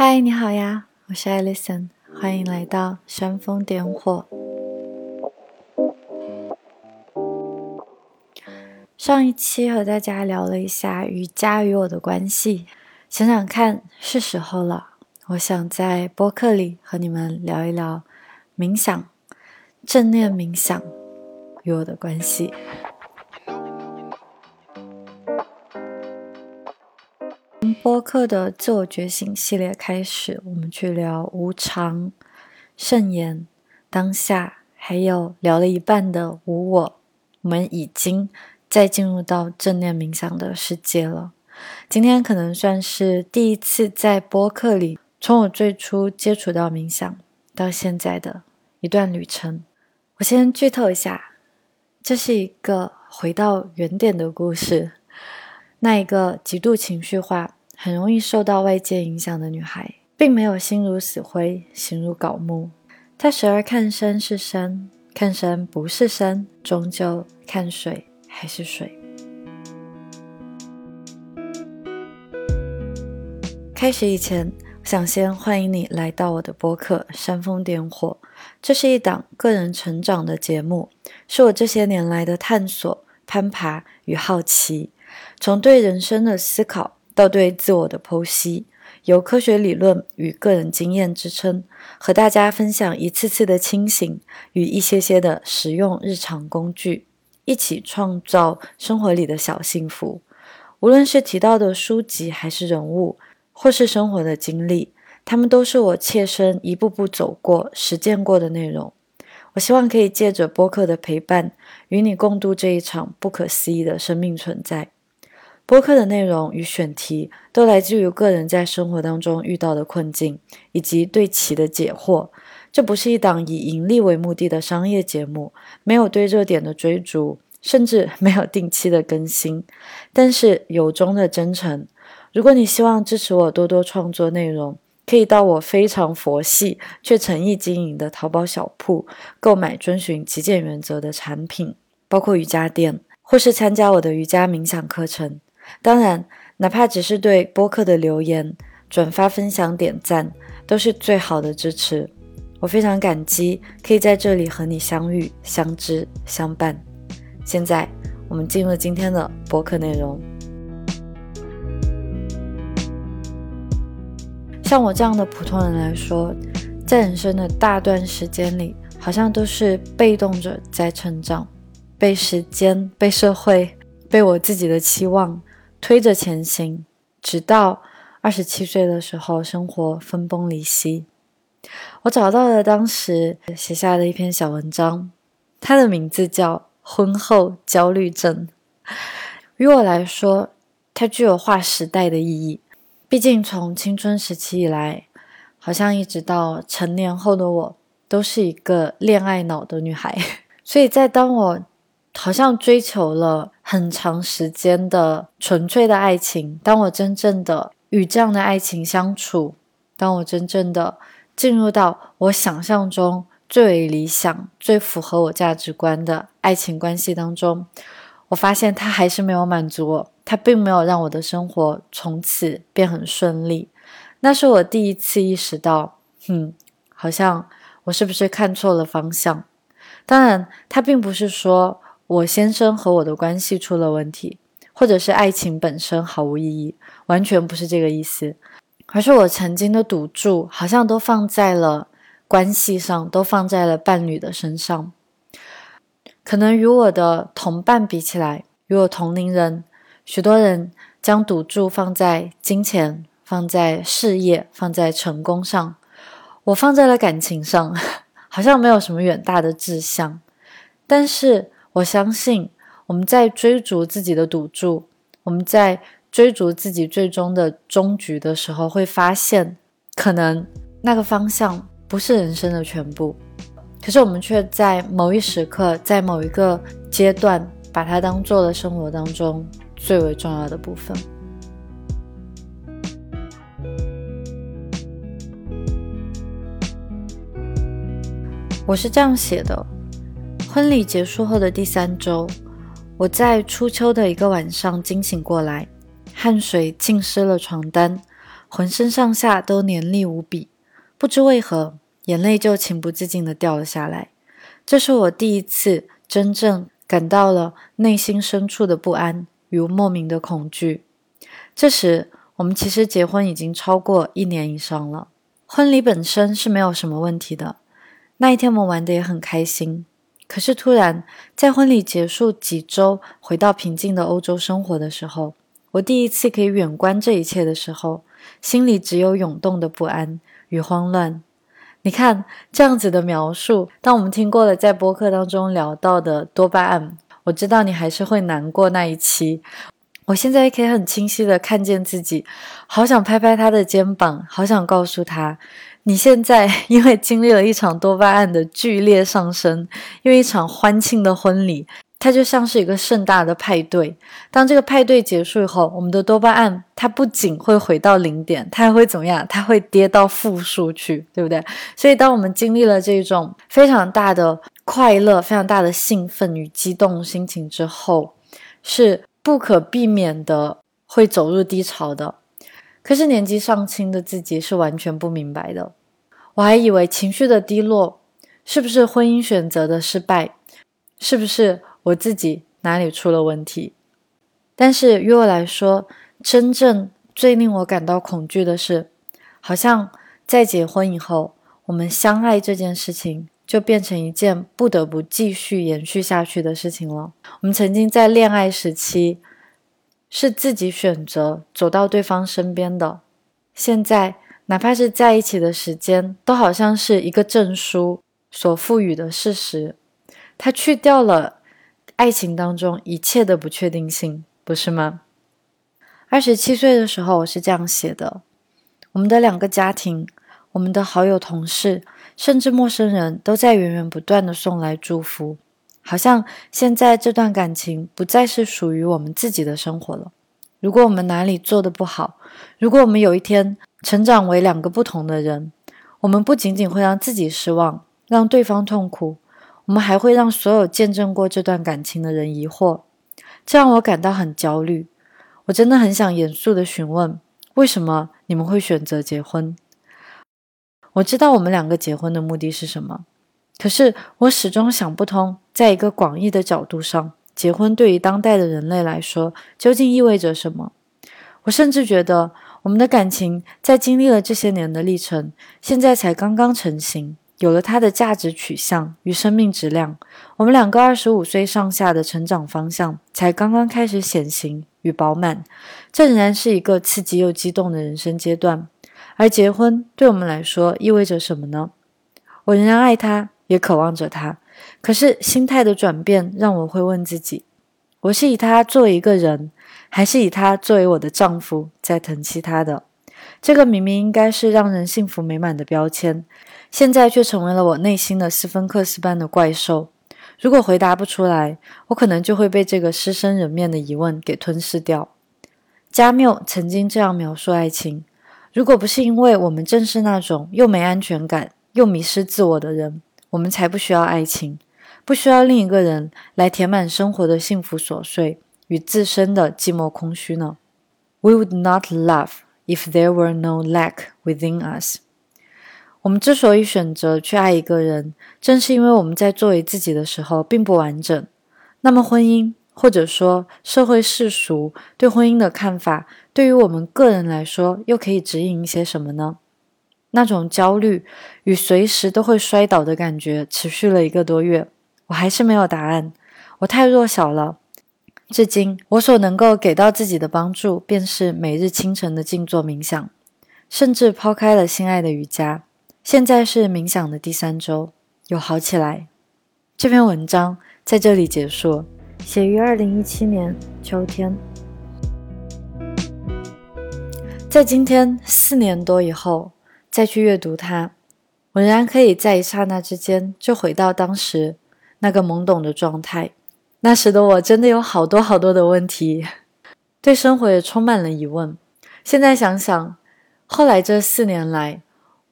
[0.00, 4.24] 嗨，你好呀，我是 Alison，欢迎来到煽风点火。
[8.96, 12.68] 上一期和大家聊了一下瑜伽与我的关系，
[13.10, 14.90] 想想看，是时候了。
[15.30, 18.04] 我想在播客里和你们聊一聊
[18.56, 19.08] 冥想、
[19.84, 20.80] 正念冥想
[21.64, 22.54] 与我的关系。
[27.88, 32.12] 播客的自我觉醒系列开始，我们去聊无常、
[32.76, 33.46] 圣言、
[33.88, 37.00] 当下，还有聊了一半的无我。
[37.40, 38.28] 我们已经
[38.68, 41.32] 在进入到正念冥想的世界了。
[41.88, 47.16] 今天可能算是第一次在播客里，从我最初接触到冥想
[47.54, 48.42] 到现在的
[48.80, 49.64] 一段旅程。
[50.18, 51.30] 我先剧透一下，
[52.02, 54.92] 这是一个回到原点的故事。
[55.78, 62.70] 那一个极度情绪化、很容易受到外界影响的女孩，并没有心如死灰、形如槁木。
[63.16, 68.98] 她时而看山是山，看山不是山，终究看水还是水。
[73.72, 74.50] 开始以前，
[74.82, 78.18] 想先欢迎你来到我的播客《煽风点火》。
[78.60, 80.90] 这是一档个人成长的节目，
[81.28, 84.90] 是我这些年来的探索、攀爬与好奇。
[85.38, 88.64] 从对人生的思考到对自我的剖析，
[89.06, 91.64] 由科学理论与个人经验支撑，
[91.98, 94.20] 和大家分享一次次的清醒
[94.52, 97.08] 与一些些的实用日常工具，
[97.44, 100.20] 一起创造生活里的小幸福。
[100.78, 103.18] 无论是提到的书籍，还是人物，
[103.52, 104.92] 或是生活的经历，
[105.24, 108.92] 他们都是我切身一步步走过、实践过的内容。
[109.54, 111.50] 我希望可以借着播客的陪伴，
[111.88, 114.90] 与你共度这一场不可思议的生命存在。
[115.68, 120.38] 播客的内容与选题都来自于个人在生活当中遇到的困境，
[120.72, 122.30] 以及对其的解惑。
[122.72, 125.52] 这不是一档以盈利为目的的商业节目，
[125.84, 129.62] 没有对热点的追逐，甚至没有定期的更新。
[130.14, 131.86] 但是由衷的真诚。
[132.32, 139.06] 如果你希望支持我多多创作内容，可以到我非常佛系却诚意经营的淘宝小铺
[139.38, 141.74] 购买遵循极简原则的产品，
[142.08, 145.38] 包括瑜伽垫，或是参加我的瑜伽冥想课程。
[145.82, 146.24] 当然，
[146.56, 148.56] 哪怕只是对播客的留言、
[148.90, 150.30] 转发、分享、点赞，
[150.66, 152.08] 都是最好的支持。
[152.60, 156.76] 我非常感激可以在这里和你相遇、相知、相伴。
[157.44, 157.88] 现在，
[158.28, 160.20] 我们进入今天的播客内容。
[164.64, 166.34] 像我这样的普通人来说，
[166.86, 171.46] 在人生的大段时间里，好像都是被动着在成长，
[171.96, 173.74] 被时间、被社会、
[174.10, 175.40] 被我自己的期望。
[175.80, 176.84] 推着前行，
[177.22, 177.82] 直到
[178.20, 181.04] 二十七岁的时候，生活分崩离析。
[182.02, 185.10] 我找到了当时写下的一篇小文章，
[185.60, 188.46] 它的名字叫《婚后焦虑症》。
[189.56, 190.50] 于我来说，
[190.94, 192.60] 它具有划时代的意义。
[193.08, 195.06] 毕竟从青春时期以来，
[195.58, 200.16] 好像一直到成年后的我，都是一个恋爱脑的女孩。
[200.62, 201.60] 所以在当我
[202.20, 206.58] 好像追求了很长时间的纯粹的爱情。
[206.64, 209.54] 当我真正的与这样的爱情相处，
[209.96, 210.98] 当我真正的
[211.36, 217.64] 进入到我想象中最为理想、最符合我价值观的爱情关系当中，
[218.30, 223.68] 我发现他还是没有满足我，他并没有让我的生活从此变很顺利。
[224.18, 225.98] 那是我第一次意识到，
[226.28, 226.52] 嗯，
[226.92, 227.48] 好像
[227.84, 229.44] 我是不是看错了方向？
[230.04, 231.80] 当然，他并不是说。
[232.08, 234.38] 我先生和我的关系出了问题，
[234.72, 236.74] 或者是爱情本身毫无意义，
[237.04, 238.34] 完全不是这个意思，
[238.86, 241.88] 而是我曾经的赌注好像都放在了
[242.26, 244.90] 关系上，都放在了伴侣的身上。
[246.24, 249.64] 可能与我的同伴比起来，与我同龄人，
[250.06, 255.74] 许多人将赌注放在金钱、放在事业、放在成功上，
[256.44, 257.76] 我放在了感情上，
[258.30, 260.22] 好像没有什么远大的志向，
[260.86, 261.50] 但是。
[261.74, 262.50] 我相信
[262.86, 264.88] 我们在追逐自己的赌注，
[265.22, 265.80] 我们在
[266.10, 269.56] 追逐自己最终的终局的时候，会发现
[269.94, 270.44] 可能
[270.82, 273.14] 那个方向不是人生的全部，
[273.84, 276.60] 可是我们却在某一时刻，在某一个
[276.90, 280.96] 阶段，把它当做了生活当中最为重要的部分。
[288.66, 289.77] 我是这样写的。
[290.50, 292.26] 婚礼结束后的第三周，
[292.96, 295.68] 我在初秋的一个晚上惊醒过来，
[296.14, 298.00] 汗水浸湿了床单，
[298.48, 300.48] 浑身上下都黏腻无比，
[300.96, 304.08] 不知为何，眼泪就情不自禁地掉了下来。
[304.64, 310.84] 这是我第一次真正感到了内心深处的不安与莫名的恐惧。
[311.54, 315.08] 这时，我们其实结婚已经超过一年以上了，
[315.46, 317.56] 婚礼本身是没有什么问题的。
[318.16, 319.84] 那一天我们玩得也很开心。
[320.28, 321.02] 可是突然，
[321.34, 325.32] 在婚礼结束几周，回到平静的欧洲生活的时候，
[325.72, 328.04] 我第一次可以远观这一切的时候，
[328.42, 330.20] 心里只有涌动的不安
[330.50, 331.22] 与慌乱。
[331.82, 339.42] 你看这样子的描述，当我们听过了在播客当中聊到的多巴胺，我知道你还是会难过那一期。
[340.06, 342.24] 我现在可以很清晰的看见自己，
[342.66, 345.38] 好想拍拍他的肩膀，好想告诉他。
[345.88, 349.66] 你现在 因为经历了一场多巴胺的剧烈上升，
[350.02, 351.66] 因为一场欢庆的婚礼，
[351.98, 353.96] 它就像是一个盛大的派对。
[354.30, 359.24] 当这个派对结束以后，我们的多巴胺它不仅会回到零点，它还会怎么样？
[359.30, 361.42] 它会跌到负数去，对不对？
[361.74, 368.12] 所以，当我们经历了这种非常大的快乐、非常大的兴奋与激动心情之后，
[368.62, 372.16] 是不可避免的会走入低潮的。
[372.82, 375.72] 可是年纪尚轻的自己是完全不明白的。
[376.38, 378.00] 我还以为情绪的低落
[378.44, 380.36] 是不是婚姻选择的失败，
[381.00, 383.72] 是不是我自己哪里出了问题？
[384.54, 385.88] 但是于我来说，
[386.22, 388.88] 真正最令我感到恐惧的是，
[389.40, 389.90] 好像
[390.24, 391.34] 在结婚以后，
[391.66, 397.12] 我们相爱这件事情就变成一件不得不继续延续下去的事情了。
[397.40, 399.18] 我们曾经在恋爱时期
[400.08, 403.00] 是自己选择走到对方身边的，
[403.52, 404.14] 现在。
[404.50, 409.76] 哪怕是在一起的时间，都好像是一个证书所赋予的事实，
[410.38, 411.40] 它去掉了
[411.96, 415.02] 爱情当中一切的不确定性，不是吗？
[416.08, 418.22] 二十七岁的时候，我是这样写的：
[418.92, 420.06] 我们的两个家庭，
[420.52, 421.82] 我们的好友、同事，
[422.16, 425.36] 甚至陌生人都在源源不断的送来祝福，
[425.82, 430.10] 好像现在这段感情不再是属于我们自己的生活了。
[430.60, 432.16] 如果我们哪里做的不好，
[432.58, 435.52] 如果我们有一天，成长为两个不同的人，
[436.00, 439.18] 我们不仅仅会让自己失望，让对方痛苦，
[439.66, 442.80] 我们还会让所有见证过这段感情的人疑惑，
[443.46, 444.88] 这让我感到很焦虑。
[445.46, 447.20] 我真的很想严肃的询问：
[447.54, 449.56] 为什么你们会选择结婚？
[450.94, 453.04] 我知道我们两个结婚的目的是什么，
[453.58, 460.72] 可是我始终想不通，在一个广义的角度上，结婚对于当代的人类来说究竟意味着什么？
[461.44, 462.32] 我甚至觉得。
[462.62, 465.32] 我们的感情在经历了这些年的历程，
[465.62, 469.96] 现在才刚刚成型，有了它的价值取向与生命质量。
[470.36, 475.44] 我们两个二十五岁上下的成长方向才刚刚开始显形与饱满，
[475.92, 478.66] 这仍然是一个刺激又激动的人生阶段。
[479.16, 481.70] 而结婚对我们来说意味着什么呢？
[482.44, 484.38] 我仍然爱他，也渴望着他，
[484.80, 487.44] 可是心态的转变让我会问自己：
[488.00, 489.50] 我是以他作为一个人。
[489.88, 492.84] 还是以他作为我的丈夫在疼惜他的，
[493.40, 496.24] 这个明明应该是让人幸福美满的标签，
[496.70, 499.88] 现在却成为了我内心的斯芬克斯般的怪兽。
[500.40, 501.58] 如果回答不出来，
[501.88, 505.08] 我可能就会被这个狮身人面的疑问给吞噬掉。
[505.90, 508.04] 加缪曾经这样描述爱情：
[508.52, 514.58] 如果不是因为我们正是那种又没安全感又迷失自我的人，我们才不需要爱情，
[515.04, 518.38] 不需要另一个人来填满生活的幸福琐碎。
[518.68, 520.56] 与自身的寂寞空虚呢
[521.20, 522.30] ？We would not love
[522.66, 524.98] if there were no lack within us。
[526.02, 531.26] 我们之所以选择去爱一个人，正是因为我们在作为自己的时候并不完整。
[531.80, 539.38] 那么，婚姻或者说社会世俗对婚姻的看法，对于我们个人来说，又可以指引一些什么呢？
[540.12, 541.04] 那种焦虑
[541.44, 544.68] 与随时都会摔倒的感觉持续了一个多月，
[545.08, 546.12] 我还是没有答案。
[546.60, 547.58] 我太弱小了。
[548.30, 553.08] 至今，我所能够给到自己的帮助，便是每日清晨的静坐冥想，
[553.70, 555.64] 甚至抛开了心爱的瑜伽。
[556.04, 557.90] 现在是冥想的第三周，
[558.26, 559.06] 有好起来。
[559.78, 561.86] 这篇文章在这里结束，
[562.22, 564.36] 写于二零一七年秋天。
[567.48, 569.52] 在今天四年多以后
[569.90, 570.90] 再去阅读它，
[571.52, 574.56] 我仍然可以在一刹那之间就回到当时
[574.98, 576.32] 那个懵懂的状态。
[576.80, 579.26] 那时的我真的有好多好多的问题，
[580.00, 581.56] 对生活也充满了疑问。
[582.04, 582.96] 现在想想，
[583.46, 584.82] 后来这四年来，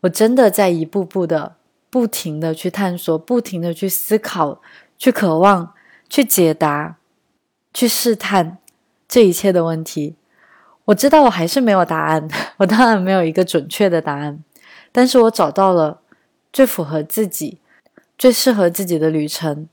[0.01, 1.55] 我真的在一步步的、
[1.89, 4.61] 不停的去探索，不停的去思考，
[4.99, 5.73] 去渴望，
[6.09, 6.97] 去解答，
[7.73, 8.59] 去试探
[9.07, 10.17] 这一切的问题。
[10.87, 14.43] 我知道我还是没有答案， 我当然没有一个准确的答案，
[14.91, 16.01] 但是我找到了
[16.53, 17.61] 最符合自己、
[18.19, 19.69] 最适合自己的旅程。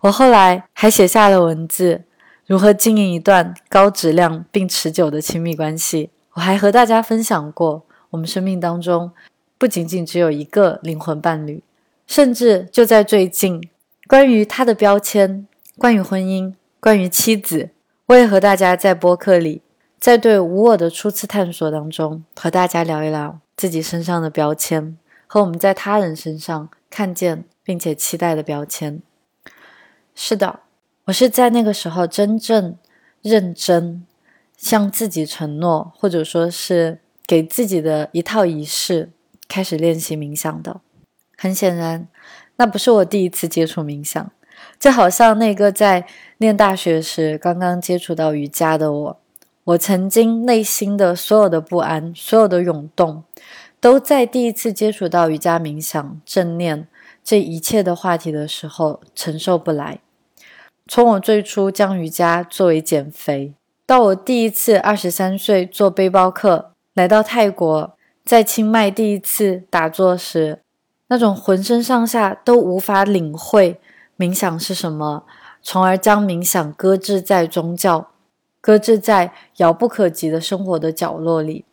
[0.00, 2.04] 我后来还写下了文字，
[2.46, 6.10] 如何经营一段高质量并持久的亲密关系。
[6.32, 9.12] 我还和大家分享过，我们生命当中
[9.58, 11.62] 不仅仅只有一个灵魂伴侣，
[12.06, 13.60] 甚至就在最近，
[14.08, 17.68] 关于他的标签，关于婚姻，关于妻子，
[18.06, 19.60] 我也和大家在播客里，
[19.98, 29.02] 在对无我的初次探索当中，和大家聊一聊自己身上的标签和我们在他人身上看见并且期待的标签。
[30.14, 30.60] 是的，
[31.04, 32.76] 我是在那个时候真正
[33.22, 34.06] 认真。
[34.56, 39.08] 向自己承诺，或者说是给自己的一套仪式，
[39.48, 40.82] 开始练习冥想的。
[41.38, 42.06] 很显然，
[42.56, 44.30] 那不是我第一次接触冥想，
[44.78, 49.20] 就好像那个在念大学时刚刚接触到瑜伽的我，
[49.64, 53.24] 我曾经内心的所有的不安、所有的涌动，
[53.80, 56.86] 都在第一次接触到瑜伽冥想、正念
[57.30, 60.00] 这一切的话题的时候承受不来。
[60.88, 63.54] 从我最初将瑜伽作为减肥。
[63.86, 70.58] 到我第一次二十三岁做背包客来到泰国，在清迈第一次打坐时，
[71.06, 73.80] 那种浑身上下都无法领会
[74.18, 75.24] 冥想是什么，
[75.62, 78.08] 从而将冥想搁置在宗教，
[78.60, 81.64] 搁置在遥不可及的生活的角落里。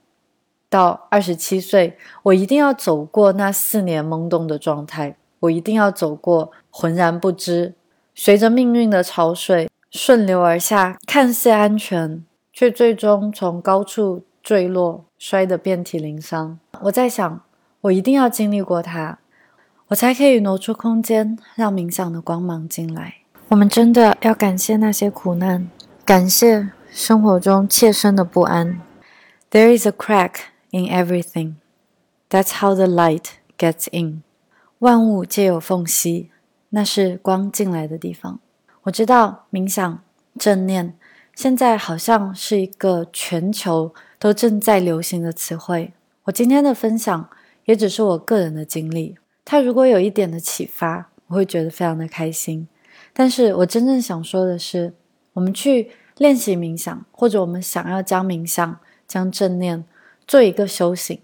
[0.70, 7.76] 到二十七岁，我一定要走过那四年懵懂的状态，我一定要走过浑然不知，
[8.14, 9.70] 随着命运的潮水。
[9.90, 16.60] 顺流而下，看似安全，却最终从高处坠落，摔得遍体鳞伤。
[16.82, 17.42] 我在想，
[17.82, 19.18] 我一定要经历过它，
[19.88, 23.16] 我才可以挪出空间，让冥想的光芒进来。
[23.48, 25.70] 我们真的要感谢那些苦难，
[26.04, 28.82] 感谢生活中切身的不安。
[29.50, 30.34] There is a crack
[30.72, 31.54] in everything.
[32.30, 33.28] That's how the light
[33.58, 34.24] gets in.
[34.80, 36.30] 万物皆有缝隙，
[36.70, 38.40] 那是光进来的地方。
[38.84, 40.04] 我知道冥想、
[40.38, 40.96] 正念
[41.36, 45.94] 现在好像是一个全球都正在流行的词汇。
[46.26, 47.28] 我今天的分享
[47.66, 52.68] 也只是我个人的经历，它如果有一点的启发，我会觉得非常的开心。
[53.14, 54.94] 但是我真正想说的是，
[55.34, 59.84] 我们去练习冥想，或者我们想要将冥想、将正念
[60.28, 61.20] 做一个修行，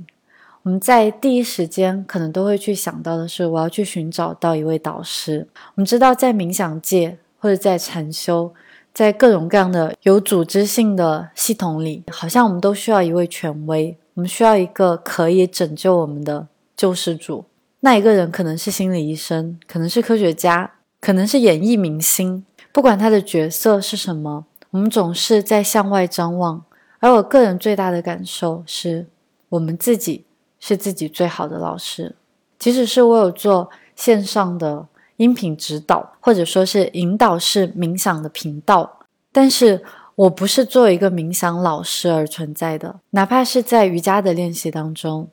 [0.63, 5.47] 我们在第一时间可能都会去想到的是，我要去寻找到一位导师。
[5.75, 7.19] 我们知道，在冥想界。
[7.43, 8.53] 或者在禅修，
[8.93, 17.43] 在各种各样的有组织性的系统里，好像我们都需要一位权威，我们需要一个可以拯救我们的救世主。
[17.81, 26.63] 那一个人可能是心理医生，可能是科学家，可能是演艺明星，不管他的角色是什么，我们总是在向外张望。
[26.99, 29.07] 而我个人最大的感受是，
[29.49, 30.23] 我们自己
[30.65, 32.15] 是自己最好的老师，
[32.57, 34.87] 即使是我有做线上的。
[35.17, 38.99] 音频指导，或者说是引导式冥想的频道，
[39.31, 39.81] 但是
[40.15, 42.99] 我不是做一个冥想老师而存在的。
[43.11, 45.29] 哪怕是在瑜伽的练习当中，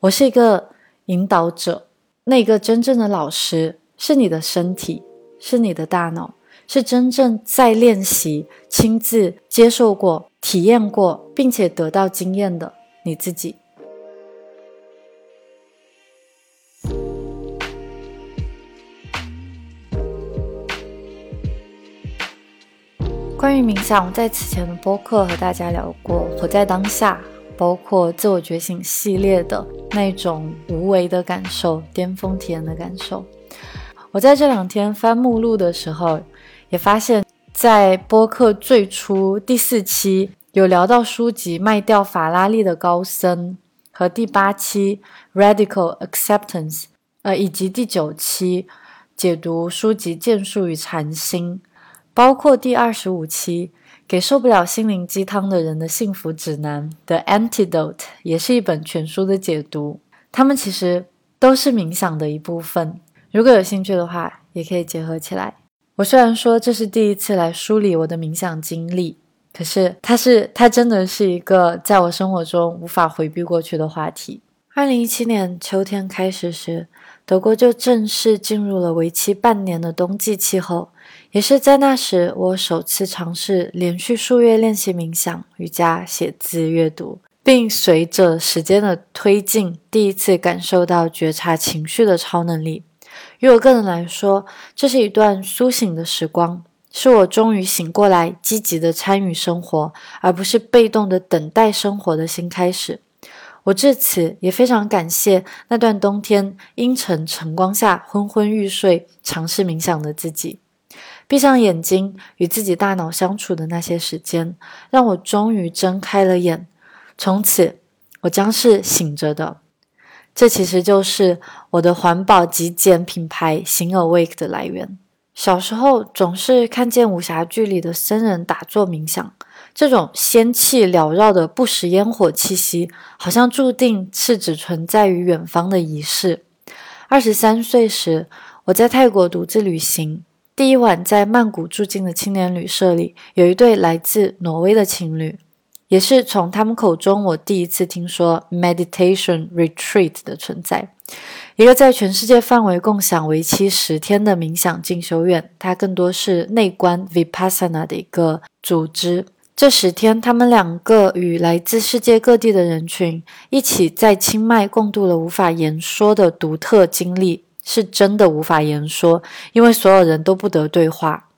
[0.00, 0.70] 我是一个
[1.06, 1.86] 引导者。
[2.24, 5.00] 那个真正的老师是你的身体，
[5.38, 6.34] 是你的大脑，
[6.66, 13.54] 是真正在练习、亲自接受过、体验过，并且得到经验的你自己。
[23.44, 27.20] 关于冥想，我在此前的播客和大家聊过，活在当下，
[27.58, 33.22] 包括自我觉醒系列的那种无为的感受、巅峰体验的感受。
[34.12, 36.18] 我在这两天翻目录的时候，
[36.70, 37.22] 也发现，
[37.52, 43.50] 在播客最初第四期有聊到书籍《卖掉法拉利的高僧》，
[43.90, 45.02] 和第八期
[45.38, 46.84] 《Radical Acceptance》，
[47.20, 48.66] 呃，以及第九期
[49.14, 51.60] 解读书籍《剑术与禅心》。
[52.14, 53.72] 包括第二十五期
[54.06, 59.98] 《给受不了心灵鸡汤的人的幸福指南》的 Antidote，也是一本全书的解读。
[60.30, 61.06] 它们其实
[61.40, 63.00] 都是冥想的一部分。
[63.32, 65.54] 如果有兴趣的话，也可以结合起来。
[65.96, 69.18] 我虽然说这是第一次来梳理我的冥想经历，
[69.52, 74.40] 可是它是它真的是一个在我生活中无法回避过去的话题。
[74.74, 76.86] 二零一七年秋天开始时，
[77.24, 80.90] 德国就正式进入了为期半年的冬季气候。
[81.34, 92.84] 也是在那时，我首次尝试连续数月练习冥想、瑜伽、写字、阅读，并随着时间的推进，第一次感受到觉察情绪的超能力。
[93.40, 96.62] 于我个人来说，这是一段苏醒的时光，
[96.92, 103.00] 是我终于醒过来，积极的参与生活，而不是被动的等待生活的新开始。
[103.64, 110.60] 我至此也非常感谢那段冬天阴沉晨光下昏昏欲睡、尝试冥想的自己。
[111.26, 114.56] 闭上眼睛与自己大脑相处的那些时间，
[114.90, 116.66] 让我终于睁开了眼。
[117.16, 117.78] 从此，
[118.22, 119.58] 我将是醒着的。
[120.34, 121.40] 这其实就是
[121.70, 124.98] 我的环保极简品牌醒 Awake 的来源。
[125.34, 129.32] 小时候总是看见武侠剧里的僧人打坐冥想，
[129.74, 132.88] 这种仙气缭绕的不食烟火气息，
[133.18, 136.44] 好像注定是只存在于远方的仪式。
[137.08, 138.28] 二十三岁时，
[138.66, 140.24] 我在泰国独自旅行，
[140.56, 145.36] 第一晚在曼谷住进的青年旅社里，有一对来自挪威的情侣，
[145.88, 150.90] 也是从他们口中我第一次听说 meditation retreat 的存在。
[151.56, 159.26] 一个在全世界范围共享为期十天的冥想进修院，它更多是内观 Vipassana 的一个组织。
[159.56, 171.28] 这十天，他们两个与来自世界各地的人群一起在清迈共度了无法言说的独特经历，是真的无法言说，因为所有人都不得对话。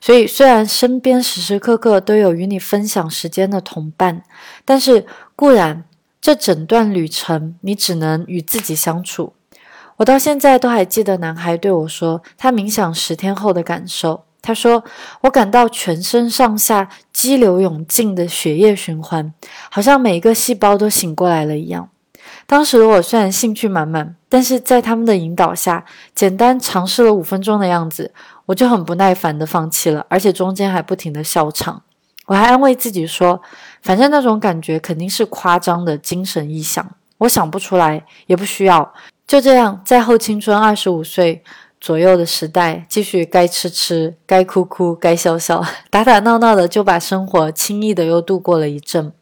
[0.00, 4.22] 所以，虽然身边时时刻刻都有与你分享时间的同伴，
[4.64, 5.84] 但是固然
[6.20, 9.32] 这整段旅程你只能与自己相处。
[9.96, 14.24] 我到现在都还记得男孩对我说他冥想十天后的感受。
[14.40, 14.82] 他说
[15.22, 19.34] ：“我感到全身上下激流勇进的血液循环，
[19.68, 21.90] 好像每一个细胞都醒过来了一样。”
[22.48, 28.10] 当时的我虽然兴趣满满，但是在他们的引导下，简单尝试了五分钟的样子，
[28.46, 31.82] 我就很不耐烦的放弃了，而且中间还不停的笑场。
[32.24, 33.42] 我还安慰自己说
[33.84, 38.94] ：“反正那种感觉肯定是夸张的精神臆想，我想不出来，也不需要。”
[39.28, 41.44] 就这样，在后青春二十五岁
[41.80, 49.12] 左右的时代，继续该吃吃，该哭哭，该笑笑， 打打闹闹的就把生活轻易的又度过了一阵。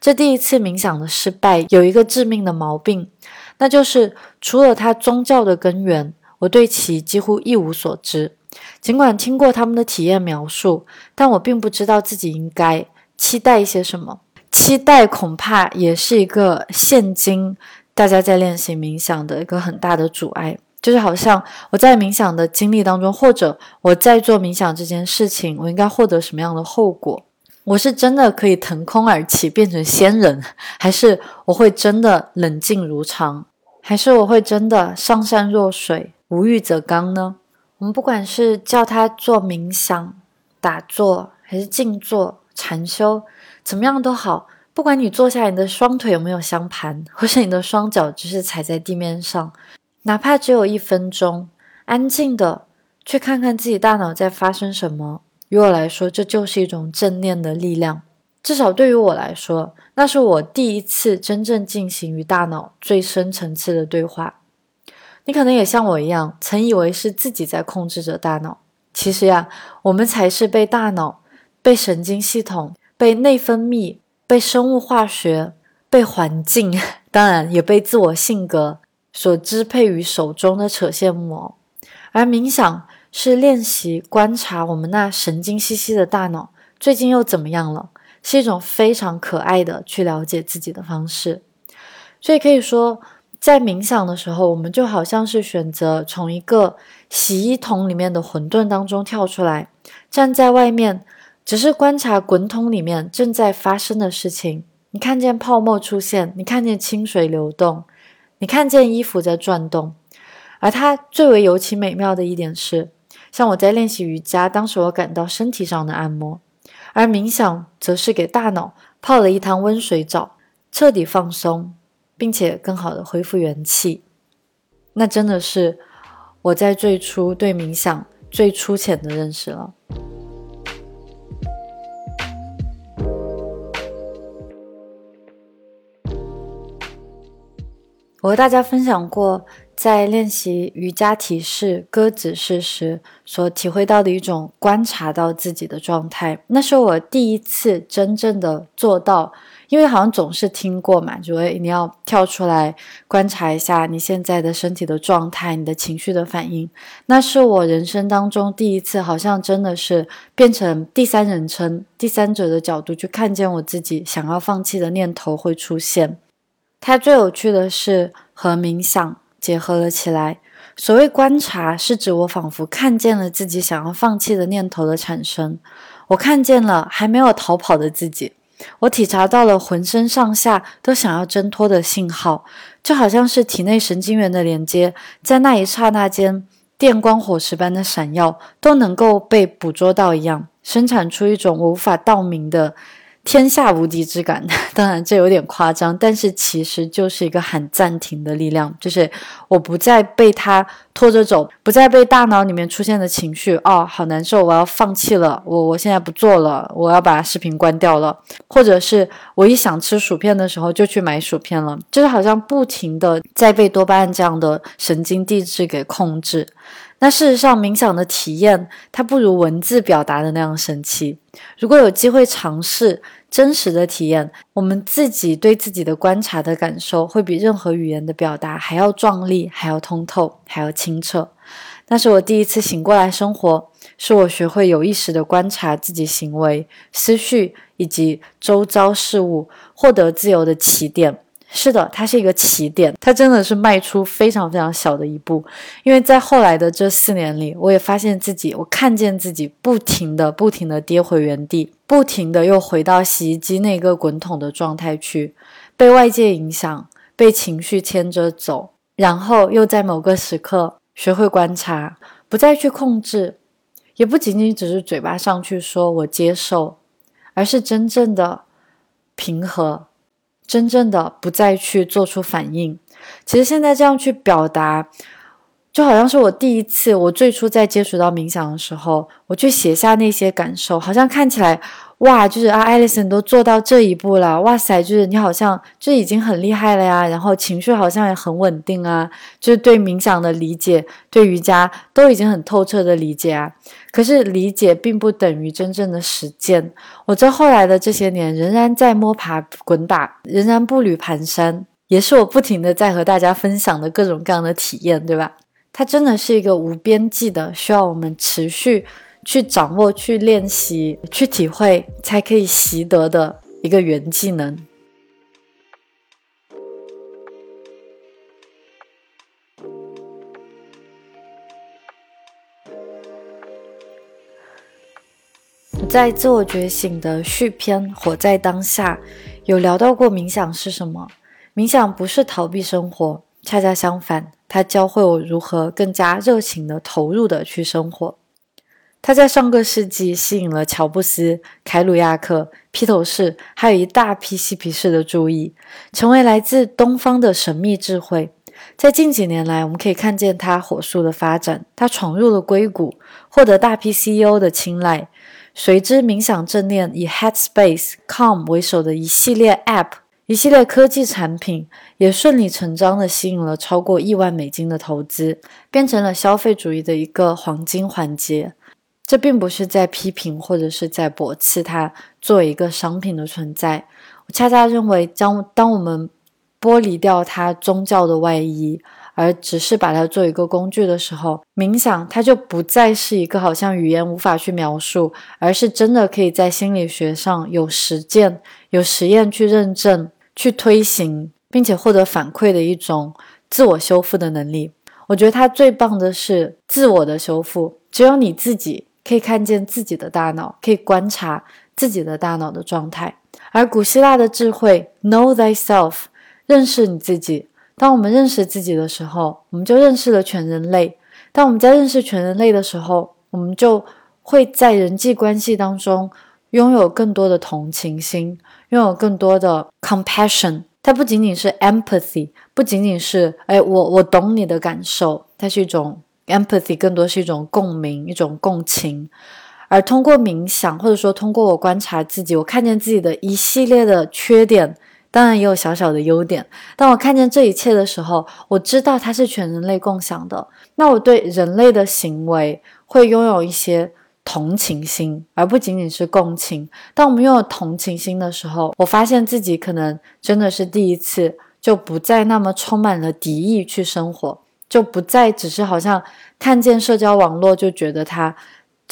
[0.00, 3.10] 这第一次冥想的失败有一个致命的毛病，
[3.58, 8.36] 那就是除了它宗教的根源，我对其几乎一无所知。
[8.80, 14.20] 尽管听过他们的体验描述，但我并不知道自己应该期待一些什么。
[14.52, 17.56] 期待恐怕也是一个现今。
[17.96, 27.24] 大家在练习冥想的一个很大的阻碍，就是好像我在冥想的经历当中，或者我在做冥想这件事情，我应该获得什么样的后果？
[27.64, 30.44] 我是真的可以腾空而起变成仙人，
[30.78, 33.46] 还是我会真的冷静如常，
[33.80, 37.36] 还是我会真的上善若水，无欲则刚呢？
[37.78, 40.14] 我们不管是叫他做冥想、
[40.60, 43.22] 打坐，还是静坐、禅修，
[43.62, 44.48] 怎么样都好。
[44.74, 49.50] 不管你坐下，你的双腿有没有相盘，或是你的双脚只是踩在地面上，
[50.04, 51.48] 哪怕只有一分钟，
[51.84, 52.66] 安静的
[53.04, 58.02] 去看看自己大脑在发生什么，于我来说，这就是一种正念的力量。
[58.42, 64.40] 至少对于我来说，那是我第一次真正进行与大脑最深层次的对话。
[65.24, 68.58] 你可能也像我一样，曾以为是自己在控制着大脑，
[68.92, 69.48] 其实呀，
[69.82, 71.22] 我们才是被大脑、
[71.62, 73.98] 被神经系统、被内分泌。
[74.26, 75.52] 被生物化学、
[75.90, 76.80] 被环境，
[77.12, 78.78] 当然也被自我性格
[79.14, 81.54] 所支配于手中的扯线木偶，
[82.12, 87.88] 而冥想是练习观察我们那神经兮兮的大脑最近又怎么样了，
[88.22, 91.40] 是一种非常可爱的去了解自己的方式。
[92.20, 93.00] 所以可以说，
[93.38, 96.76] 在冥想的时候，我们就好像是选择从一个
[97.08, 99.68] 洗衣桶里面的混沌当中跳出来，
[100.10, 101.04] 站在外面。
[101.46, 107.84] 只是观察滚筒里面正在发生的事情，你看见泡沫出现，你看见清水流动，
[108.44, 109.94] 你看见衣服在转动。
[110.60, 112.90] 而它最为尤其美妙的一点是，
[113.32, 116.40] 像我在练习瑜伽，当时我感到身体上的按摩；
[116.92, 120.36] 而冥想则是给大脑泡了一汤温水澡，
[120.70, 121.72] 彻底放松，
[122.18, 124.04] 并且更好的恢复元气。
[124.92, 125.78] 那真的是
[126.42, 129.72] 我在最初对冥想最粗浅的认识了。
[138.24, 139.44] 我和大家分享过，
[139.76, 146.42] 在练习瑜伽体式鸽子式时所体会到的一种观察到自己的状态。
[146.46, 149.30] 那是我第一次真正的做到，
[149.68, 152.74] 因为好像总是听过嘛，就会你要跳出来
[153.06, 156.70] 观察一下你现在的身体的状态、你的情绪的反应。
[157.04, 166.16] 那是我人生当中第一次，好像真的是变成第三人称、第三者的角度去看见我自己想要放弃的念头会出现。
[166.86, 170.38] 它最有趣的是和冥想结合了起来。
[170.76, 175.58] 所谓观察，是指我仿佛看见了自己想要放弃的念头的产生，
[176.08, 178.34] 我看见了还没有逃跑的自己，
[178.80, 182.44] 我体察到了浑身上下都想要挣脱的信号，
[182.82, 192.74] 就好像是体内神经元的连接，在那一刹那间，电光火石般的闪耀都能够被捕捉到一样，生产出一种我无法道明的。
[193.24, 199.10] 天下无敌之感， 当然这有点夸张，但是其实就是一个喊暂停的力量，就是
[199.48, 208.16] 我不再被他拖着走，不再被大脑里面出现的情绪，哦，好难受，我要放弃了，我我现在不做了，我要把视频关掉了，
[208.48, 216.46] 或者是我一想吃薯片的时候就去买薯片了，就是好像不停的在被多巴胺这样的神经递质给控制。
[217.04, 221.18] 那事实上，冥想的体验它不如文字表达的那样神奇。
[221.58, 231.28] 如果有机会尝试真实的体验，我们自己对自己的观察的感受，会比任何语言的表达还要壮丽，还要通透，还要清澈。
[231.88, 241.18] 那是我第一次醒过来生活，是我学会有意识的观察自己行为、思绪以及周遭事物，获得自由的起点。
[241.56, 245.42] 是的，它是一个起点，它真的是迈出非常非常小的一步。
[245.84, 255.36] 因为在后来的这四年里，我也发现自己，我看见自己不停的、不停的跌回原地，不停的又回到洗衣机那个滚筒的状态去，
[255.76, 261.96] 被外界影响，被情绪牵着走，然后又在某个时刻学会观察，
[262.28, 263.38] 不再去控制，
[263.94, 266.78] 也不仅仅只是嘴巴上去说我接受，
[267.34, 268.40] 而是真正的
[269.14, 269.86] 平和。
[270.46, 272.78] 真正的不再去做出反应，
[273.24, 274.86] 其实现在这样去表达，
[275.72, 281.60] 就好像是我第一次，我最初在接触到冥想的时候，我去写下那些感受，好像看起来。
[281.98, 289.08] 哇，就是啊，艾丽森都做到这一步了，哇塞，就是你好像就已经很厉害了呀，然后情绪好像也很稳定啊，
[289.40, 293.50] 就是对冥想的理解，对瑜伽都已经很透彻的理解啊。
[293.94, 296.72] 可是理解并不等于真正的实践。
[297.06, 305.36] 我这后来的这些年，仍然在摸爬滚打，仍然步履蹒跚，也是我不停的在和大家分享的各种各样的体验，对吧？
[305.72, 308.84] 它真的是一个无边际的，需要我们持续。
[309.26, 314.54] 去掌握、去练习、去体会，才可以习得的一个原技能。
[325.84, 328.94] 在自我觉醒的续篇《活在当下》，
[329.44, 331.06] 有聊到过冥想是什么？
[331.54, 338.16] 冥想不是逃避生活，恰恰相反，它教会我如何更加热情的投入的去生活。
[339.00, 345.54] 他在上个世纪吸引了乔布斯、凯鲁亚克、披头士，还有一大批嬉皮士的注意，
[345.92, 348.30] 成为来自东方的神秘智慧。
[348.76, 351.66] 在近几年来，我们可以看见他火速的发展。
[351.76, 352.94] 他闯入了硅谷，
[353.28, 355.08] 获得大批 CEO 的青睐。
[355.56, 359.92] 随之，冥想正念以 Headspace、Calm 为首的一系列 App、
[360.26, 365.40] 一系列科技产品，也顺理成章地吸引了超过亿万美金的投资，
[365.70, 368.54] 变成了消费主义的一个黄金环节。
[369.06, 373.86] 这并不是在批评或者是在驳斥它作为一个商品的存在。
[374.26, 376.10] 我恰恰认为，将当我们
[376.60, 378.80] 剥离掉它宗教的外衣，
[379.14, 393.14] 而只是把它做一个工具的时候，冥想它就不再是一个好像语言无法去描述，而是真的可以在心理学上有实践、有实验去认证、去推行，并且获得反馈的一种
[393.48, 394.70] 自我修复的能力。
[395.06, 398.86] 我觉得它最棒的是自我的修复，只有你自己。
[399.06, 401.44] 可以看见自己的大脑，可以观察
[401.76, 403.14] 自己的大脑的状态。
[403.52, 406.04] 而古希腊的智慧，Know thyself，
[406.46, 407.46] 认识你自己。
[407.76, 410.98] 当我们认识自己的时候，我们就认识了全人类。
[411.32, 413.84] 当我们在认识全人类的时候，我们就
[414.22, 416.10] 会在人际关系当中
[416.50, 420.62] 拥有更多的同情心，拥有更多的 compassion。
[420.82, 426.00] 它不仅仅是 empathy，不仅仅是哎，我我懂你的感受，它是一种。
[426.26, 429.10] Empathy 更多是一种共鸣，一种共情，
[429.68, 434.74] 而通过冥想，或者说通过我观察自己，我看见自己的一系列的缺点，
[435.14, 436.44] 当然也有小小的优点。
[436.74, 440.48] 当我看见这一切的时候，我知道它是全人类共享的。
[440.74, 443.92] 那我对人类的行为会拥有一些
[444.24, 446.68] 同情心，而不仅仅是共情。
[446.94, 454.40] 当我们拥有同情心的时候，我发现自己可能真的是第一次，就不再那么充满了敌意去生活。
[454.66, 456.02] 就不再只是好像
[456.36, 458.34] 看见社交网络就觉得它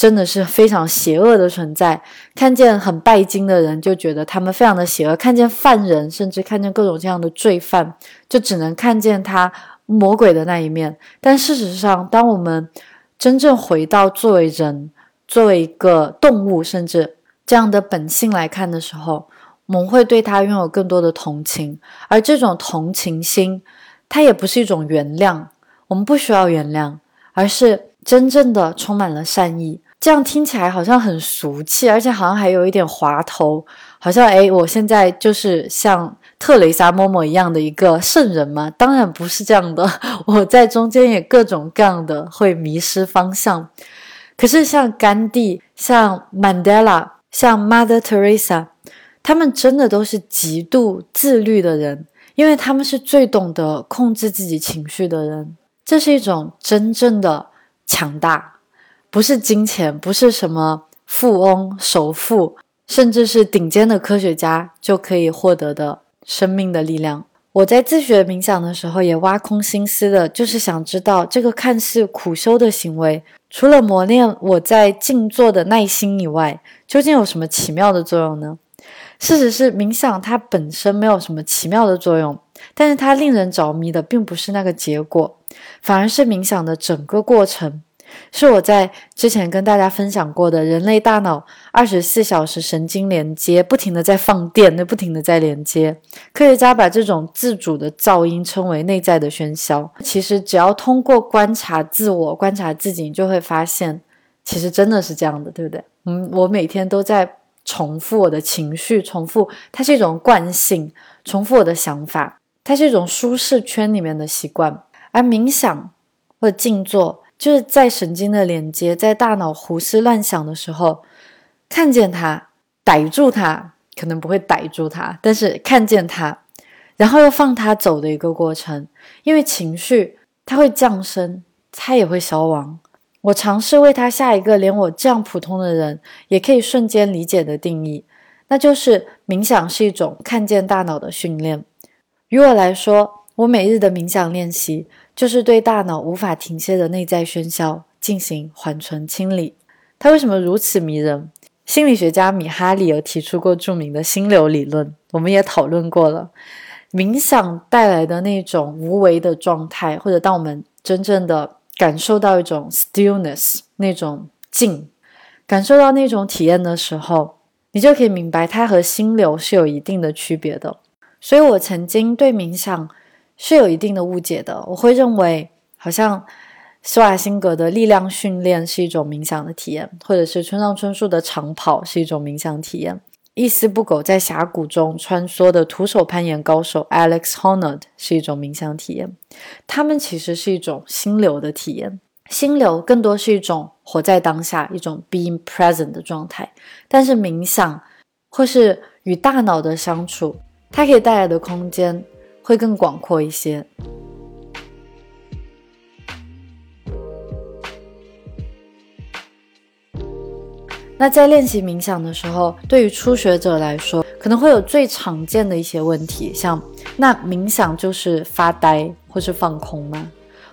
[0.03, 2.03] 真的是非常邪恶的存在，
[2.35, 7.95] 看见很拜金的人就觉得他们非常的邪恶，看见犯人甚至看见各种这样的罪犯，
[8.29, 9.53] 就只能看见他
[9.87, 10.99] 魔鬼的那一面。
[11.21, 12.69] 但事实上，当我们
[13.17, 14.91] 真正回到作为人、
[15.29, 19.29] 作为一个动物，甚至这样的本性来看的时候，
[19.67, 21.79] 我们会对他拥有更多的同情。
[22.09, 23.63] 而这种同情心，
[24.09, 25.45] 它也不是一种原谅，
[25.87, 26.97] 我们不需要原谅，
[27.35, 29.81] 而是真正的充满了善意。
[30.03, 33.65] 这样听起来好像很俗气，而且好像还有一点滑头，
[34.01, 38.69] 好像诶，我现在就是像特蕾莎嬷嬷一样的一个圣人吗？
[38.77, 39.89] 当然不是这样的，
[40.27, 43.69] 我在中间也各种各样的会迷失方向。
[44.37, 48.67] 可是像甘地、像 Mandela、像 Mother Teresa，
[49.23, 55.57] 他们真的都是极度自律的人，因为他们是最懂得控制自己情绪的人。
[55.85, 57.47] 这是一种真正的
[57.87, 58.52] 强大。
[59.13, 67.23] 不是金钱，不是什么富翁、首富，甚至是顶尖的科学家就可以获得的生命的力量。
[67.53, 78.59] 我在自学冥想的时候，也挖空心思的，就是想知道这个看似苦修的行为，除了磨练我在静坐的耐心以外，究竟有什么奇妙的作用呢？
[79.19, 82.39] 事实是，冥想它本身没有什么奇妙的作用，
[82.73, 85.37] 但是它令人着迷的并不是那个结果，
[85.83, 87.83] 反而是冥想的整个过程。
[88.31, 95.97] 是我在之前跟大家分享过的，人类大脑二十四小时神经连接，不停的在放电，那不停的在连接。
[96.33, 99.91] 科学家把这种自主的噪音称为内在的喧嚣。
[100.01, 104.01] 其实只要通过观察自我、观察自己，你就会发现，
[104.45, 105.85] 其实真的是这样的，对不对？
[106.07, 110.93] 嗯，我每天都在重复我的情绪，重复它是一种惯性，
[111.25, 114.83] 重复我的想法，它是一种舒适圈里面的习惯。
[115.13, 115.91] 而冥想
[116.41, 117.22] 或静坐。
[117.43, 121.03] 就是在神经的连接，在大脑胡思乱想的时候，
[121.69, 122.51] 看见它，
[122.85, 126.39] 逮住它，可能不会逮住它，但是看见它，
[126.97, 128.87] 然后又放它走的一个过程。
[129.25, 132.79] 因为情绪它会降生，它也会消亡。
[133.23, 138.05] 我尝试为它下一个连我这样普通的人也可以瞬间理解的定义，
[138.47, 141.65] 那就是冥想是一种看见大脑的训练。
[142.29, 144.87] 于我来说，我每日的冥想练习。
[145.15, 149.55] 就是对大脑无法停歇的内在喧嚣进行缓存清理。
[149.99, 151.31] 它为什么如此迷人？
[151.65, 156.31] 心理学家米哈里有提出过著名的心流理论，我们也讨论过了。
[156.91, 164.89] 冥想带来的那种无为的状态，或者当我们真正的感受到一种 stillness 那种静，
[165.47, 167.37] 感受到那种体验的时候，
[167.71, 170.79] 你就可以明白它和心流是有一定的区别的。
[171.21, 172.89] 所以我曾经对冥想。
[173.45, 174.63] 是有一定的误解的。
[174.69, 176.25] 我会认为，好像
[176.81, 183.01] 施瓦辛格的力量训练是一种冥想的体验，或者是村上春树的长跑是一种冥想体验。
[183.35, 189.11] 一丝不苟在峡谷中穿梭的徒手攀岩高手 Alex Honnold 是一种冥想体验。
[189.67, 191.99] 他们其实是一种心流的体验。
[192.31, 196.53] 心流更多是一种活在当下、一种 being present 的状态。
[196.87, 197.83] 但是冥想
[198.31, 200.37] 或是与大脑的相处，
[200.71, 202.05] 它可以带来的空间。
[202.43, 203.65] 会更广阔一些。
[210.99, 216.63] 那在练习冥想的时候，对于初学者来说，可能会有最常见的一些问题，像
[216.97, 220.09] 那冥想就是发呆或是放空吗？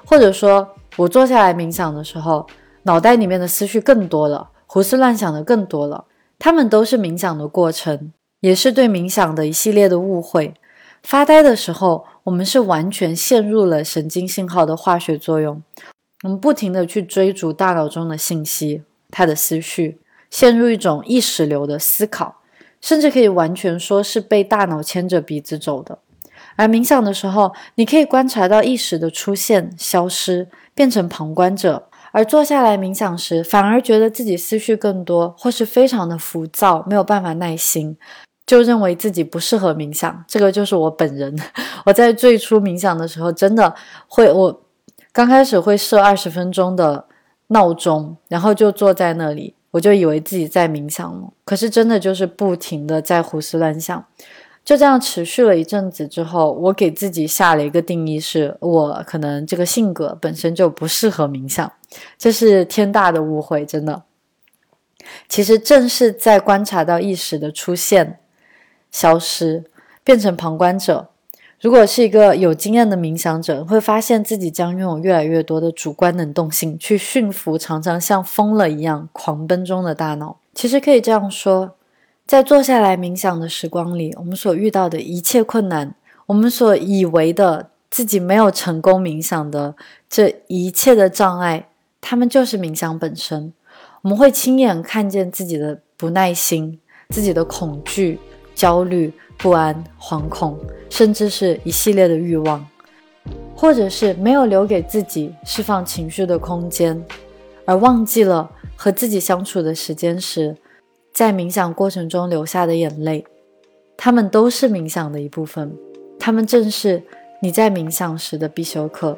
[0.06, 2.48] 或者说我坐下来冥想的时候，
[2.82, 6.06] 脑袋里面的思绪更多了，胡思乱想的更多了。
[6.40, 10.56] 他们都是冥想的过程，也是对冥想的一系列的误会。
[11.04, 15.64] 发呆的时候，我们是完全陷入了神经信号的化学作用，
[16.24, 22.42] 我们不停的去追逐大脑中的信息，它的思绪，陷入一种意识流的思考，
[22.82, 26.00] 甚至可以完全说是被大脑牵着鼻子走的。
[26.56, 37.98] 而冥想的时候，你可以观察到意识的出现、消失，变成旁观者；而坐下来冥想时，反而觉得自己思绪更多，或是非常的浮躁，没有办法耐心。
[38.50, 41.40] 就认为自己不适合冥想，这个就是我本人。
[41.86, 43.76] 我在最初冥想的时候，真的
[44.08, 44.62] 会，我
[45.12, 47.06] 刚开始会设二十分钟的
[47.50, 51.32] 闹钟，然后就坐在那里，我就以为自己在冥想了。
[51.46, 54.04] 可是真的就是不停的在胡思乱想，
[54.66, 61.72] 就这样持续了一阵子之后，我给自己下了一个定义，是我可能这个性格本身就不适合冥想，
[62.18, 64.02] 这是天大的误会，真的。
[65.28, 68.18] 其实正是在观察到意识的出现。
[68.92, 69.64] 消失，
[70.04, 71.10] 变成旁观者。
[71.62, 80.38] 如果是一个有经验的冥想者，会发现自己将拥有越来越多的主观能动性，去驯服常常像疯了一样狂奔中的大脑。
[80.54, 81.76] 其实可以这样说，
[82.26, 85.96] 在坐下来冥想的时光里，我们所遇到的一切困难，
[86.28, 87.70] 我们所以为的。
[87.92, 89.76] 自己没有成功冥想的
[90.08, 93.52] 这一切的障碍，他们就是冥想本身。
[94.04, 98.20] 我们会亲眼看见自己的不耐心、自己的恐惧、
[98.60, 102.68] 焦虑、不安、惶恐，甚至是一系列的欲望，
[103.56, 107.02] 或者是没有留给自己释放情绪的空间，
[107.64, 110.58] 而忘记了和自己相处的时间时，
[111.14, 113.26] 在冥想过程中流下的眼泪，
[113.96, 115.74] 他们都是冥想的一部分，
[116.20, 117.02] 他们正是
[117.42, 119.18] 你在冥想时的必修课。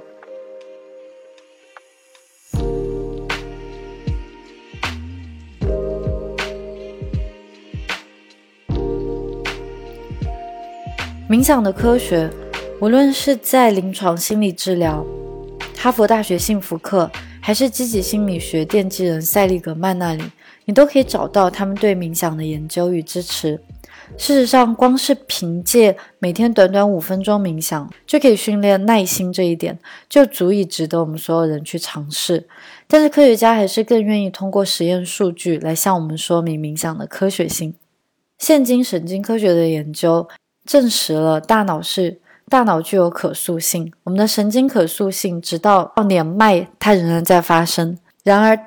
[11.32, 12.30] 冥想的科学，
[12.82, 15.02] 无论是在临床心理治疗、
[15.78, 20.22] 哈佛大学幸福课，还是积极心理学奠基人塞利格曼那里，
[20.66, 23.58] 你都可以找到他们对冥想的研究与支持。
[24.18, 32.46] 事实上，光是凭借每天短短五分钟冥想，就可以训练耐心这一点，就足以值得我们所有人去尝试。
[32.90, 37.74] 但是，科学家还是更愿意通过实验数据来向我们说明冥想的科学性。
[38.38, 40.28] 现今神经科学的研究。
[40.66, 47.98] 证实了大脑是大脑具有可塑性，我们的神经可塑性直到到年迈它仍然在发生。
[48.24, 48.58] 然而，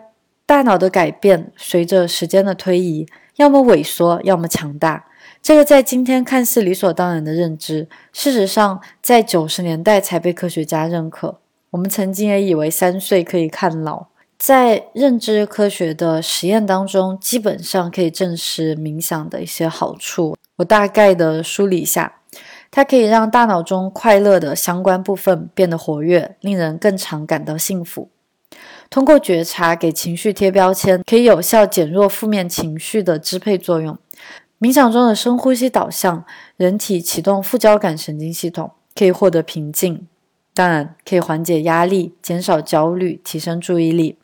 [0.47, 5.07] 大脑的改变随着时间的推移，要么萎缩，要么强大。
[5.43, 11.39] 这个在今天看似理所当然的认知，事实上在九十年代才被科学家认可。
[11.71, 14.07] 我们曾经也以为三岁可以看老，
[14.39, 20.37] 在认知科学的实验当中，基本上可以证实冥想的一些好处。
[20.57, 22.21] 我大概的梳理一下，
[22.71, 28.11] 它可以让大脑中快乐的相关部分变得活跃，令人更常感到幸福。
[28.89, 33.99] 通过觉察给情绪贴标签，可以有效减弱负面情绪的支配作用。
[34.61, 36.25] 冥想中的深呼吸导向，
[36.57, 40.07] 人体启动副交感神经系统，可以获得平静。
[40.55, 44.17] 当然，可以缓解压力，减少焦虑，提升注意力。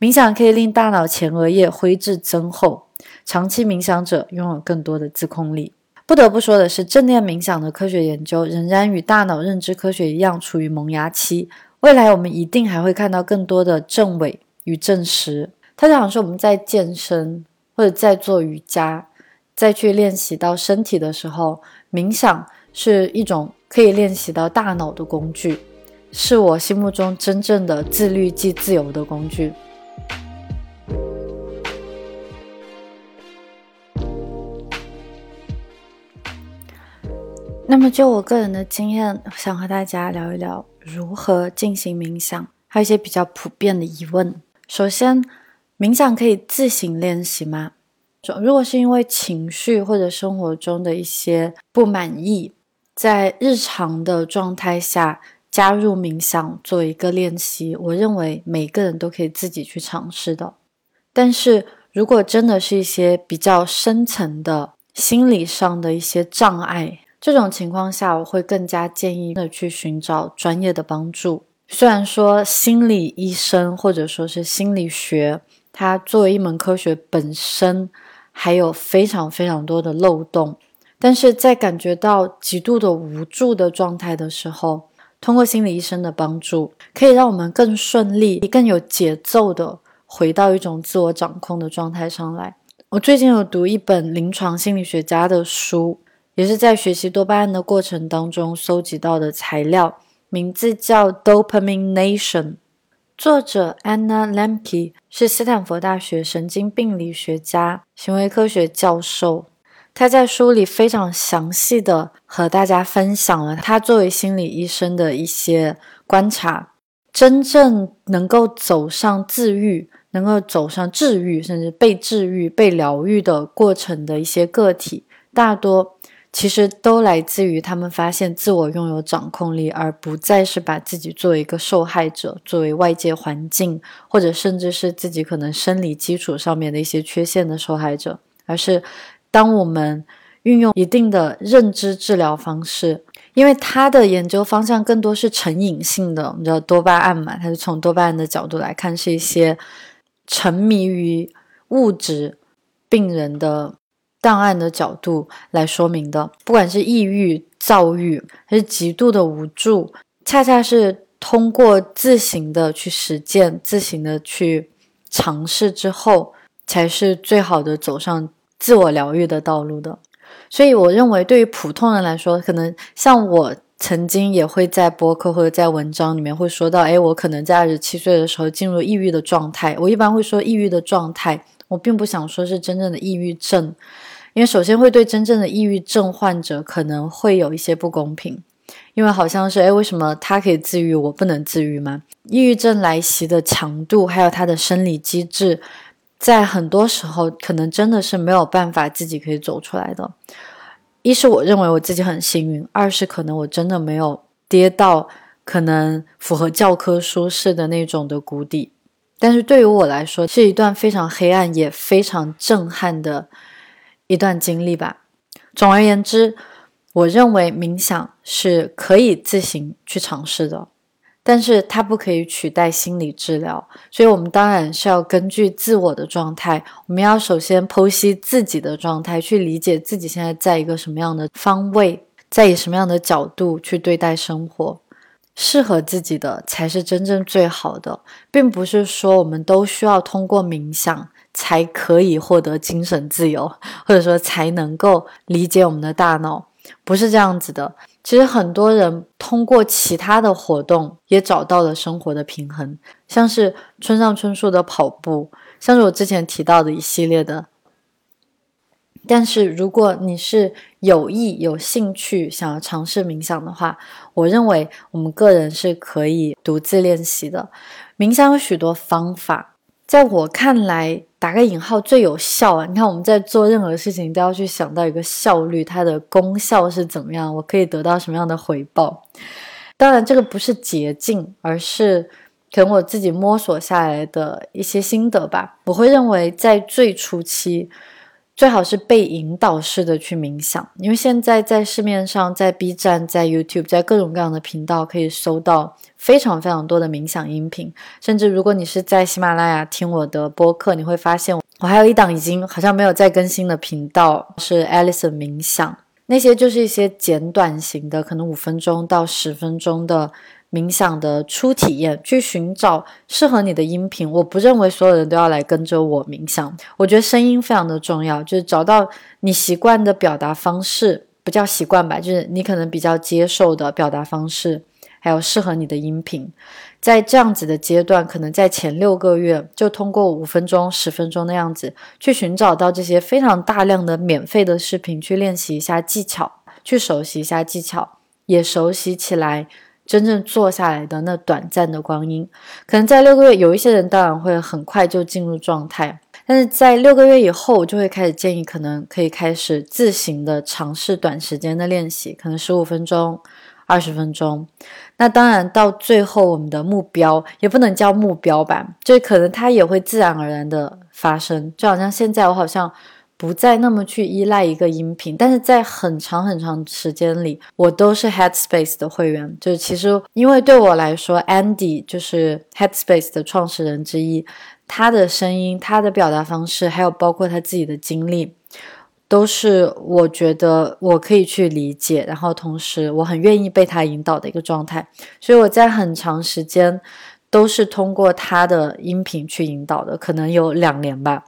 [0.00, 2.88] 冥想可以令大脑前额叶灰质增厚，
[3.24, 5.72] 长期冥想者拥有更多的自控力。
[6.06, 11.48] 不得不说的是，正念冥想的科学研究仍然与大脑认知科学一样处于萌芽期。
[11.80, 15.50] 未来我们一定还会看到更多的证伪与证实。
[15.76, 19.08] 它就好像是我们在健身或者在做瑜伽，
[19.56, 21.60] 再去练习到身体的时候，
[21.92, 25.58] 冥想是一种可以练习到大脑的工具，
[26.12, 29.52] 是我心目中真正的自律即自由的工具。
[37.68, 44.40] 那么，就我个人的经验，想和大家聊一聊如何进行冥想，还有一些比较普遍的疑问。
[44.68, 45.24] 首先，
[45.76, 47.72] 冥想可以自行练习吗？
[48.40, 52.52] 如果是因为情绪或者生活中的一些不满意，
[52.94, 60.54] 在日常的状态下加入冥想做一个练习，我认为每个人都可以自己去尝试的。
[61.12, 71.44] 但是如果真的是一些比较深层的心理上的一些障碍，这种情况下，我会更加建议的去寻找专业的帮助。
[71.68, 75.40] 虽然说心理医生或者说是心理学，
[75.72, 77.90] 它作为一门科学本身
[78.30, 80.56] 还有非常非常多的漏洞，
[81.00, 84.88] 但是在感觉到极度的无助的状态的时候，
[85.20, 92.54] 通过心理医生的帮助，可以让我们更顺利、更有节奏的回到一种自我掌控的状态上来。
[92.90, 95.98] 我最近有读一本临床心理学家的书。
[96.36, 102.42] 也是在学习多巴胺的过程当中搜集到的材料，名字叫《Dopamine Nation》，
[103.16, 109.46] 作者 Anna Lemke 是斯坦福大学神经病理学家、行为科学教授。
[109.94, 116.74] 他在书里非常详细的和大家分享了他作为心理医生的一些观察。
[117.10, 125.95] 真正能够走上自愈、能够走上治愈，甚至被治愈、被疗愈的过程的一些个体，大多。
[126.36, 138.82] 其实都来自于他们发现自我拥有掌控力，而不再是把自己作为一个受害者，作为外界环境或者甚至是自己可能生理基础上面的一些缺陷的受害者，而是
[139.30, 140.04] 当我们
[140.42, 147.38] 运用一定的认知治疗方式，因为他的研究方向更多是成瘾性的，你知道多巴胺嘛？
[147.38, 149.56] 他是从多巴胺的角度来看，是一些
[150.26, 151.32] 沉迷于
[151.68, 152.36] 物质
[152.90, 153.76] 病人的。
[154.20, 159.92] 档案的角度来说明的，不管是抑郁、躁郁，还是极度的无助，
[160.24, 164.70] 恰恰是通过自行的去实践、自行的去
[165.10, 166.32] 尝试之后，
[166.66, 169.98] 才是最好的走上自我疗愈的道路的。
[170.50, 179.76] 所以，我认为对于普通人来说，可能像我曾经也会在博客或者在文章里面会说到，哎，我可能在二十七岁的时候进入抑郁的状态。
[179.78, 183.74] 我一般会说抑郁的状态，我并不想说是真正的抑郁症，
[184.36, 188.42] 因为首先会对真正的抑郁症患者可能会有一些不公平，
[188.92, 192.02] 因为好像是，哎，为什么他可以自愈，我不能自愈吗？
[192.24, 195.58] 抑郁症来袭的强度，还有它的生理机制，
[196.18, 200.12] 在很多时候可能真的是没有办法自己可以走出来的。
[201.00, 204.20] 一是我认为我自己很幸运，二是可能我真的没有
[204.50, 205.08] 跌到
[205.44, 208.70] 可能符合教科书式的那种的谷底，
[209.18, 213.28] 但是对于我来说是一段非常黑暗也非常震撼的
[214.06, 215.04] 一段经历吧。
[215.54, 216.36] 总而言之，
[216.92, 220.68] 我认为冥想是可以自行去尝试的。
[221.28, 234.80] 但是它不可以取代心理治疗，所以我们当然是要根据自我的状态，我们要首先剖析自己的状态，去理解自己现在在一个什么样的方位，在以什么样的角度去对待生活，
[235.34, 237.98] 适合自己的才是真正最好的，
[238.30, 243.46] 并不是说我们都需要通过冥想才可以获得精神自由，
[243.84, 246.48] 或者说才能够理解我们的大脑，
[246.82, 247.76] 不是这样子的。
[248.02, 255.30] 其实很多人通过其他的活动也找到了生活的平衡，像是村上春树的跑步，
[255.60, 257.46] 像是我之前提到的一系列的。
[259.06, 263.76] 但是如果你是有意有兴趣想要尝试冥想的话，
[264.14, 267.50] 我认为我们个人是可以独自练习的。
[267.98, 269.55] 冥想有许多方法。
[269.86, 272.66] 在我看来，打个引号最有效啊！
[272.66, 279.04] 你看我们在做任何事情都要去想到一个效率，它的功效是怎么样，我可以得到什么样的回报。
[279.76, 282.10] 当然，这个不是捷径，而是
[282.52, 285.58] 可能我自己摸索下来的一些心得吧。
[285.66, 287.70] 我会认为，在最初期。
[288.36, 297.72] 最好是被引导式的去冥想，因为现在在市面上，在 B 站、在 YouTube、在各种各样的频道可以搜到非常非常多的冥想音频。
[297.98, 310.12] 甚至如果你是在喜马拉雅听我的播客，你会发现我还有一档已经好像没有再更新的频道是 Alison 冥想，那些就是一些简短型的，可能五分钟到十分钟的。
[310.50, 314.10] 冥想的初体验，去寻找适合你的音频。
[314.10, 318.88] 我不认为所有人都要来跟着我冥想，我觉得声音非常的重要，就是找到
[319.20, 324.62] 你习惯的表达方式，不叫习惯吧，就是你可能比较接受的表达方式，
[325.00, 326.32] 还有适合你的音频。
[326.80, 336.30] 在这样子的阶段，可能在前六个月，就通过五分钟、十分钟的样子，去寻找到这些非常大量的免费的视频，去练习一下技巧，
[336.62, 339.48] 去熟悉一下技巧，也熟悉起来。
[339.86, 342.28] 真正坐下来的那短暂的光阴，
[342.66, 353.18] 可能在六个月，有一些人当然会很快就进入状态，但是在六个月以后，就会开始建议，可能可以开始自行的尝试短时间的练习，可能十五分钟、
[353.66, 354.46] 二十分钟。
[354.96, 362.72] 那当然到最后，我们的目标也不能叫目标吧，就可能它也会自然而然的发生，就好像现在我好像。
[363.18, 369.36] 不再那么去依赖一个音频，但是在很长很长时间里，我都是 Headspace 的会员。
[369.40, 374.26] 就是其实，因为对我来说，Andy 就是 Headspace 的创始人之一，
[374.68, 378.34] 他的声音、他的表达方式，还有包括他自己的经历，
[379.08, 384.86] 都是我觉得我可以去理解，然后同时我很愿意被他引导的一个状态。
[385.22, 386.78] 所以我在很长时间
[387.30, 391.24] 都是通过他的音频去引导的，可能有两年吧。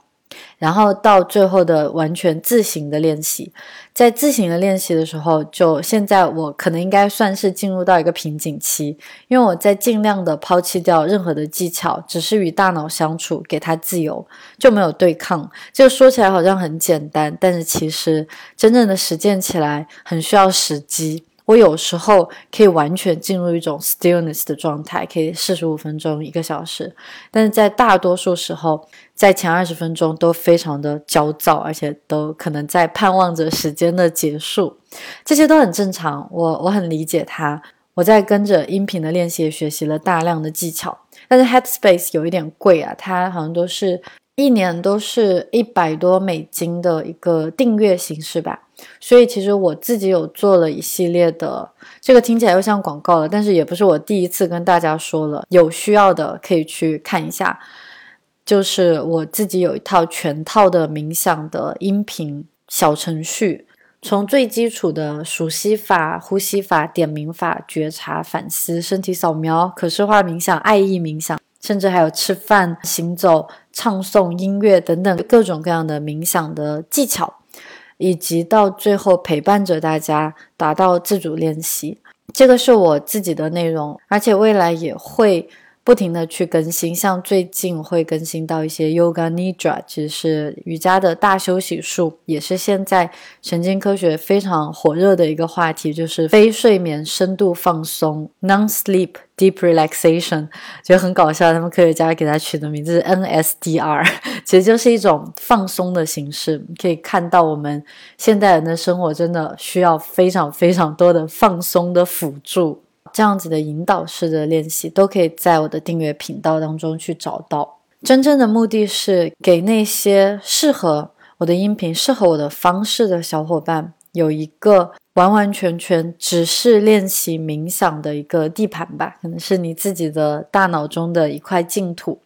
[0.57, 3.51] 然后到最后的完全自行的练习，
[3.93, 14.25] 在自行的练习的时候，就现在我可能应该算是进入到一个瓶颈期，因为我在尽量的抛弃掉任何的技巧，只是与大脑相处，给它自由，
[14.57, 15.49] 就没有对抗。
[15.73, 21.23] 这个说起来好像很简单，但是其实真正的实践起来很需要时机。
[21.49, 26.95] 我有时候可以完全进入一种 stillness 的状态，可以四十五分钟、一个小时，
[27.31, 34.77] 但是在大多数时候，在前二十分钟都非常的焦躁，而且都可能在盼望着时间的结束，
[35.25, 36.29] 这些都很正常。
[36.31, 37.59] 我我很理解他。
[37.95, 40.95] 我在跟着音频的练习，学习了大量的技巧，
[41.27, 43.99] 但是 Headspace 有一点贵啊，它好像都是
[44.39, 48.61] 一年都是一百多美金的一个订阅形式吧。
[49.01, 51.69] 所以其实我自己有做了一系列的，
[51.99, 57.59] 这个听起来又像广告了，但是也不是我第一次跟大家说了，有需要的可以去看一下。
[58.45, 63.67] 就是我自己有一套全套的冥想的音频小程序，
[64.01, 73.47] 从最基础的数息法、呼吸法、点名法、觉察、反思、身体扫描、可视化冥想、爱意冥想，甚至还有吃饭、行走、
[73.79, 77.35] 唱诵、音乐等等各种各样的冥想的技巧。
[78.01, 81.97] 以及到最后陪伴着大家达到自主练习，
[82.33, 85.49] 这个是我自己的内容，而且未来也会。
[85.89, 93.09] 不停的去更新，像最近会更新到一些 Yoga Nidra，其实是瑜伽的大休息术，也是现在
[93.41, 100.49] 神经科学非常火热的一个话题，就是非睡眠深度放松 （Non-Sleep Deep Relaxation），
[100.83, 101.51] 觉得很搞笑。
[101.51, 104.07] 他们科学家给它取的名字是 NSDR，
[104.45, 106.63] 其实就是一种放松的形式。
[106.79, 107.83] 可以看到，我们
[108.15, 112.83] 现代人的生活真的需要非常非常多的放松的辅助。
[113.19, 117.79] 这样子的引导式的练习都可以在我的订阅频道当中去找到。
[118.01, 132.21] 真正的目的是给那些适合我的音频、适合我的方式的小伙伴，有一个完完全全只是练习冥想的一个地盘吧，可能是你自己的大脑中的一块净土。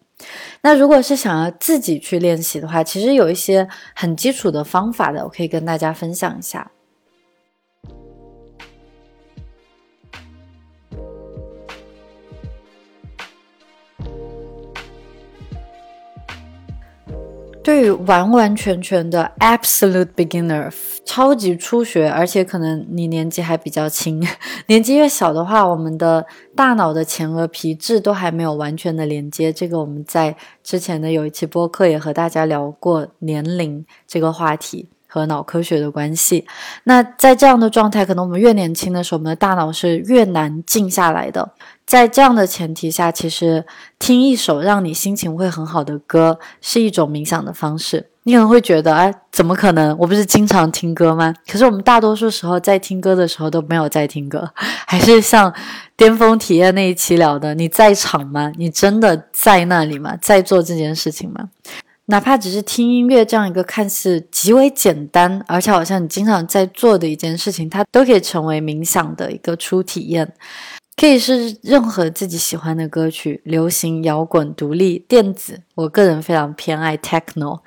[0.61, 6.69] 那如果是想要自己去练习的话，其实有一些很基础的方法的，我可以跟大家分享一下。
[17.63, 20.69] 对于完完全全的 absolute beginner，
[21.05, 24.21] 超级初学，而且可能你年纪还比较轻，
[24.67, 29.53] 年纪越小的话，我们的大脑的前额皮质都还没有完全的连接。
[29.53, 36.45] 这个我们在之前的有一期播客也和大家聊过年龄这个话题和脑科学的关系。
[36.83, 41.53] 那在这样的状态，可能我们越年轻的时候，我们的大脑是越难静下来的。
[41.85, 43.65] 在这样的前提下，其实
[43.99, 48.09] 听一首让你心情会很好的歌是一种冥想的方式。
[48.25, 49.93] 你可能会觉得，哎，怎么可能？
[49.99, 51.33] 我不是经常听歌吗？
[51.45, 54.49] 可是我们大多数时候在听歌的时候都没有在听歌，
[54.87, 55.53] 还是像
[55.97, 58.49] 巅峰体验那一期聊的，你在场吗？
[58.55, 60.17] 你真的在那里吗？
[60.21, 61.49] 在做这件事情吗？
[62.05, 70.33] 哪怕只是听音乐这样一个看似极为简单，而且好像你经常在做的一件事情，它都可以成为冥想的一个初体验。
[70.95, 75.61] 可以是任何自己喜欢的歌曲，流行、摇滚、独立、电子。
[75.75, 77.59] 我个人非常偏爱 techno。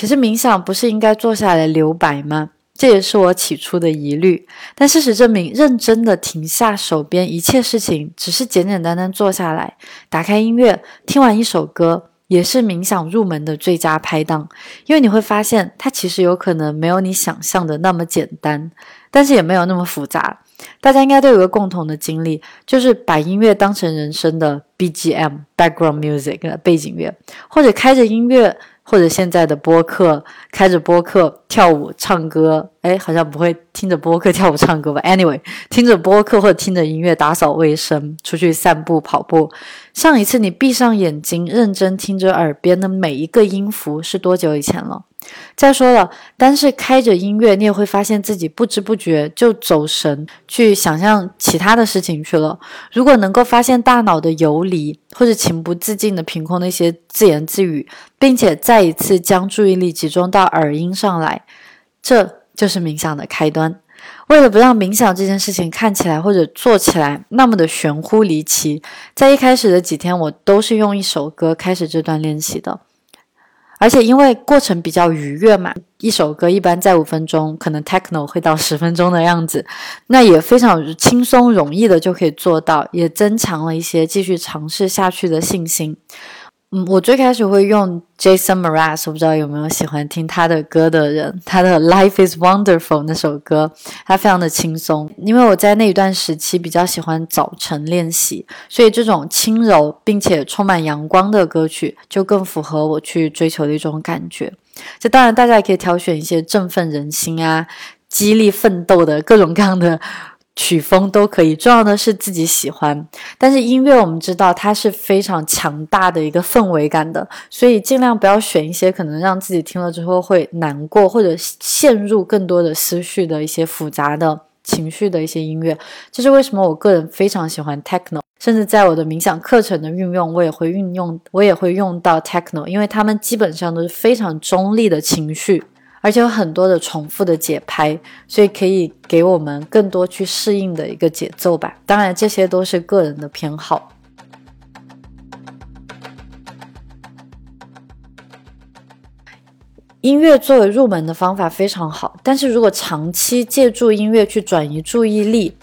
[0.00, 2.50] 可是冥想不是应该坐下来留白吗？
[2.74, 4.48] 这也是我起初的疑虑。
[4.74, 9.76] 但事实证明，认真的停下手边一切事情，只是简简单单坐下来，
[10.08, 14.48] 打开音乐，听完一首歌，也是冥想入门的最佳拍档。
[14.86, 18.72] 因为你会发现，它其实有可能没有你想象的那么简单，
[19.10, 20.40] 但是也没有那么复杂。
[20.80, 25.40] 大家应该都有个共同的经历，就是把音乐当成人生的 BGM
[26.62, 27.14] 背景乐，
[27.48, 32.70] 或者开着音乐，或者现在的播客，开着播客跳舞唱歌。
[32.82, 35.40] 哎，好像不会听着播客跳舞唱歌吧？Anyway，
[35.70, 39.50] 听着播客或者听着音乐打扫卫生，出去散步跑步。
[39.94, 45.04] 上一次你闭上眼睛，认真听着耳边的每一个音符，是多久以前了？
[45.54, 52.58] 再说了，单是开着音乐，你也会发现自己不知不觉就走神，去想象其他的事情去了。
[52.92, 57.86] 如果能够发现大脑的游离，或者情不自禁的凭空的一些自言自语，
[58.18, 61.42] 并且再一次将注意力集中到耳音上来，
[62.02, 63.78] 这就是冥想的开端。
[64.28, 68.82] 为了不让冥想这件事情看起来或者做起来那么的玄乎离奇，
[69.14, 72.80] 在一开始的几天，我都是用一首歌开始这段练习的。
[73.82, 79.66] 而且因为过程比较愉悦嘛，一首歌一般在五分钟，可能 techno 会到十分钟的样子，
[80.06, 85.96] 那也非常轻松容易的就可以做到，也增强了一些继续尝试下去的信心。
[86.74, 91.38] 嗯，我最开始会用 Jason Mraz，我不知道有没有喜欢听他的歌的人。
[91.44, 93.70] 他的《Life Is Wonderful》那首歌，
[94.06, 95.10] 它非常的轻松。
[95.18, 104.50] 因为我在那一段时期比较喜欢早晨练习，所以这种轻柔并且充满阳光的歌曲就更符合我去追求的一种感觉。
[104.98, 107.66] 这当然，大家也可以挑选一些振奋人心啊、
[108.08, 110.00] 激励奋斗的各种各样的。
[110.54, 113.08] 曲风都可以，重要的是自己喜欢。
[113.38, 125.76] 但是音乐我们知道它是非常强大的一个氛围感的，所以尽量不要选一些可能让自己听了之后会难过或者陷入更多的思绪的一些复杂的情绪的一些音乐。
[126.10, 135.64] 这是为什么我个人非常喜欢 techno，甚至在我的冥想课程的运用，我也会运用，我也会用到 techno，因为他们基本上都是非常中立的情绪。
[136.02, 137.98] 而且有很多的重复的节拍，
[138.28, 141.78] 所以可以给我们更多去适应的一个节奏吧。
[141.86, 143.88] 当然，这些都是个人的偏好。
[150.00, 155.56] 音乐作为入门的方法非常好，但是如果长期借助音乐去转移注意力，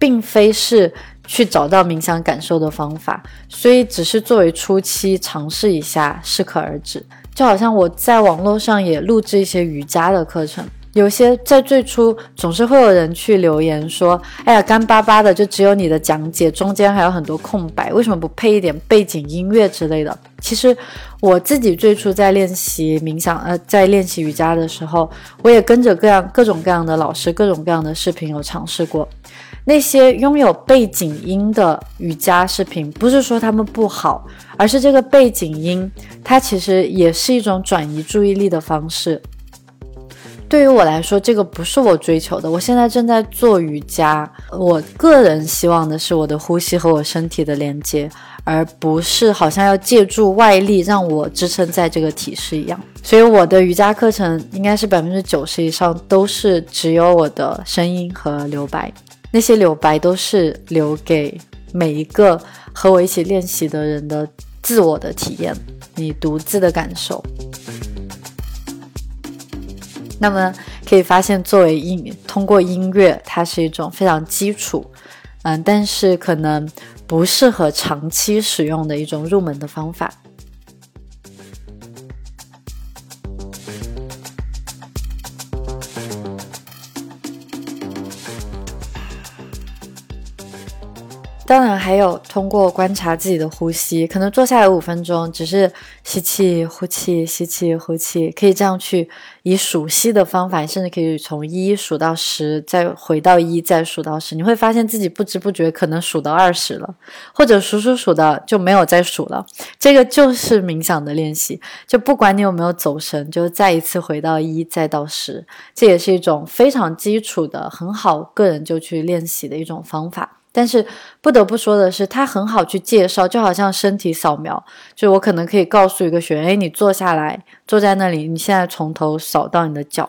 [0.00, 0.92] 并非是
[1.24, 7.06] 去找到冥想感受的方法，所以只是作为初期尝试一下，适可而止。
[7.34, 20.76] 就好像我在网络上也录制一些瑜伽的课程，有些在最初总是会有人去留言说：“哎呀，干巴巴的，就只有你的讲解，中间还有很多空白，为什么不配一点背景音乐之类的？”其实
[21.20, 25.10] 我自己最初在练习冥想，呃，在练习瑜伽的时候，
[25.42, 29.08] 我也跟着各样各种各样的老师、各种各样的视频有尝试过。
[29.64, 34.26] 那些拥有背景音的瑜伽视频，不是说他们不好，
[34.58, 35.90] 而是这个背景音
[36.22, 39.20] 它其实也是一种转移注意力的方式。
[40.46, 42.48] 对于我来说，这个不是我追求的。
[42.48, 48.08] 我现在正在做瑜伽，我个人希望的是我的呼吸和我身体的连接，
[48.44, 52.78] 而不是好像要借助外力让我支撑在这个体式一样。
[53.02, 58.92] 所以我的瑜伽课程应该是百分之九十以上都是只有我的声音和留白，
[59.34, 61.36] 那些留白都是留给
[61.72, 62.40] 每一个
[62.72, 64.28] 和我一起练习的人的
[64.62, 65.52] 自我的体验，
[65.96, 67.20] 你独自的感受。
[70.20, 70.54] 那么
[70.88, 74.88] 可以发现，作为音通过音乐，它是一种非常基础，
[75.42, 76.70] 嗯，但是可能
[77.04, 80.14] 不适合长期使用的一种入门的方法。
[91.46, 95.70] 当然，还有通过观察自己的呼吸，可能坐下来五分钟，只是
[96.02, 99.06] 吸气、呼气、吸气、呼气，可以这样去
[99.42, 104.34] 以数息的方法，甚至可以从一数到十，再回到一，再数到十。
[104.34, 106.94] 你会发现自己不知不觉可能数到二十了，
[107.34, 109.44] 或者数数数的就没有再数了。
[109.78, 120.38] 这个就是冥想的练习，就不管你有没有走神，就再一次回到一，再到十，这也是一种非常基础的、很好个人就去练习的一种方法。
[120.56, 120.86] 但是
[121.20, 130.08] 不得不说的是，它很好去介绍，就好像身体扫描，就我可能可以告诉一个学员，哎，你坐下来，坐在那里，你现在从头扫到你的脚，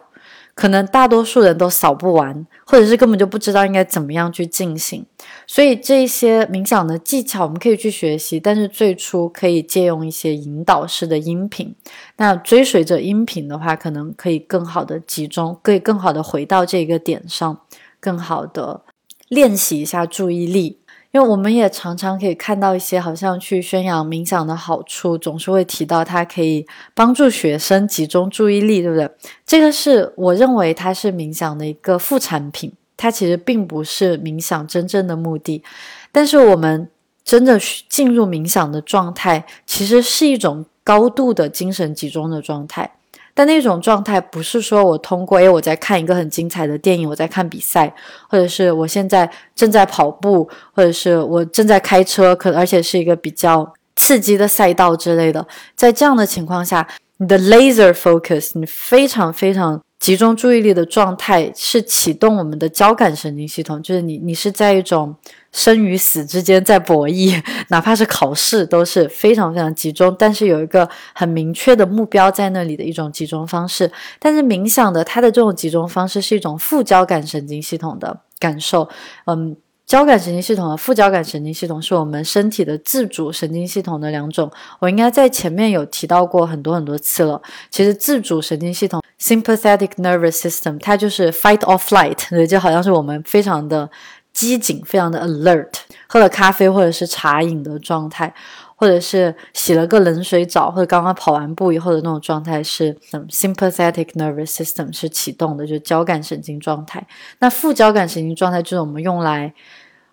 [0.53, 5.03] 可能大多数人都扫不完，或者是根本就不知道应该怎么样去进行。
[5.47, 11.75] 所以这些冥想的技巧我们可以去学习，但是最初可以借用一些引导式的音频。
[12.17, 17.59] 那追随着音频的话，可能可以更好的集中，可以更好的回到这个点上，
[17.99, 18.81] 更好的。
[19.27, 20.79] 练习一下注意力，
[21.11, 29.09] 因为我们也常常可以看到一些好像去宣扬冥想的好处，总是会提到它可以帮助学生集中注意力，对不对？
[29.45, 35.63] 这个是我认为它是冥想的一个副产品，它其实并不是冥想真正的目的。
[36.11, 36.89] 但是我们
[37.23, 37.59] 真的
[37.89, 42.94] 进入冥想的状态，其实是一种高度的精神集中的状态。
[43.35, 47.93] 但那种状态不是说我通过，诶，我在看一个很精彩的电影，我在看比赛，
[48.27, 55.45] 或者是我现在正在跑步，或者是我正在开车，可而且是一个比较刺激的赛道之类的。
[55.75, 59.79] 在这样的情况下，你的 laser focus，你非常非常。
[59.97, 65.15] 集中注意力的状态是启动我们的交感神经系统，就是你，你是在一种
[65.55, 73.89] 生与死之间在博弈，哪怕是考试都是非常非常集中，但是有一个很明确的目标在那里的一种集中方式。
[74.19, 78.89] 但是冥想的它的这种集中方式是一种副交感神经系统的感受，
[79.27, 79.55] 嗯。
[79.85, 84.51] 交感神经系统和副交感神经系统是我们身体的自主神经系统的两种。
[84.79, 87.39] 我应该在前面有提到过很多很多次了。
[87.69, 93.87] 其实自主神经系统 （sympathetic nervous system） 它就是 fight or flight，就好像是我们非常的
[94.35, 95.71] 机警、非常的 alert，
[96.05, 98.31] 喝了咖啡或者是茶饮的状态。
[98.77, 102.93] 或者是洗了个冷水澡，或者刚刚跑完步以后的那种状态是
[103.29, 107.07] sympathetic nervous system 是启动的，就是交感神经状态。
[107.39, 109.53] 那副交感神经状态就是我们用来，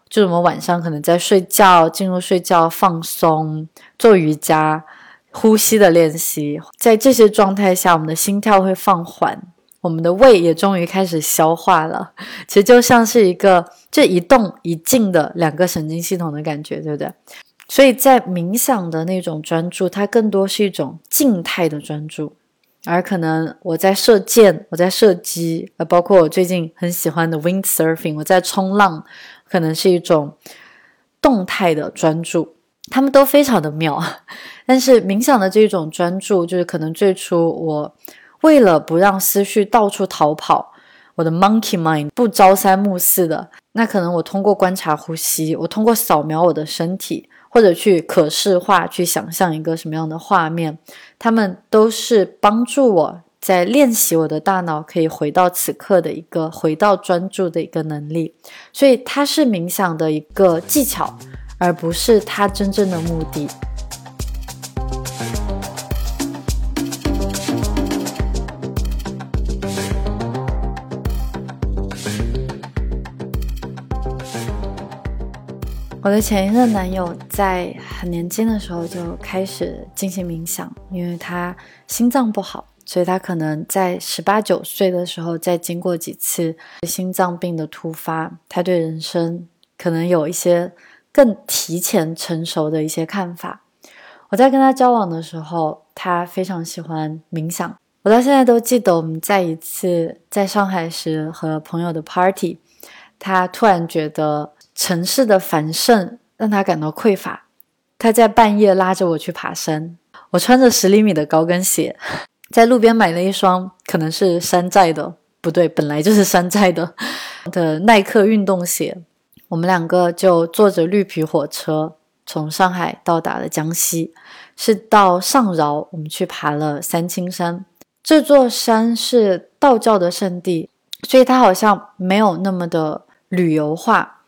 [0.08, 3.66] 就是我们晚上可能在睡觉，进入睡觉放松，
[3.98, 4.84] 做瑜伽、
[5.32, 6.60] 呼吸的练习。
[6.78, 9.42] 在这些状态下，我们的心跳会放缓，
[9.82, 12.12] 我们的胃也终于开始消化了。
[12.48, 17.12] 其实就像是一个这一动一静的两个神经系统的感觉，对不对？
[17.68, 22.34] 所以在冥想的那种专注，它更多是一种静态的专注，
[22.84, 29.04] 而可能我在射箭，我在射击，呃，包括我最近很喜欢的 windsurfing，我在冲浪，
[29.48, 30.36] 可能是一种
[31.22, 32.56] 动态的专注，
[32.90, 34.02] 他们都非常的妙。
[34.66, 37.96] 但是冥想的这种专注，就是可能最初我
[38.42, 40.72] 为了不让思绪到处逃跑，
[41.16, 47.28] 我的 monkey mind 不朝三暮四的，那可能我通过观察呼吸，我通过扫描我的身体。
[47.54, 50.78] 或者去可视化，去想象一个什么样的画面，
[51.18, 58.34] 他们都是帮助我在练习我的大脑可以回到此刻的一个回到专注的一个能力。
[58.72, 61.14] 所以它是冥想的一个技巧，
[61.58, 63.46] 而不是它真正的目的。
[76.04, 86.56] 我的前一任男友在很年轻的时候就开始进行冥想，因为他心脏不好，所以他可能在十八九岁的时候，再经过几次
[86.88, 89.46] 心脏病的突发，他对人生
[89.78, 90.72] 可能有一些
[91.12, 93.62] 更提前成熟的一些看法。
[94.30, 97.76] 我在跟他交往的时候，他非常喜欢冥想。
[98.02, 102.58] 我到现在都记得，我们在一次在上海时和朋友的 party，
[103.20, 104.52] 他突然觉得
[104.82, 107.44] 城市的繁盛让他感到匮乏。
[107.96, 109.96] 他在半夜拉着我去爬山，
[110.30, 111.96] 我穿着十厘米的高跟鞋，
[112.50, 116.94] 在路边买了一双可能是山寨的，不对，本来就是山寨的
[117.52, 118.98] 的耐克运动鞋。
[119.50, 121.94] 我们两个就坐着绿皮火车
[122.26, 124.12] 从上海到达了江西，
[124.56, 127.64] 是到上饶，我们去爬了三清山。
[128.02, 130.68] 这座山是道教的圣地，
[131.08, 134.18] 所以它好像没有那么的旅游化。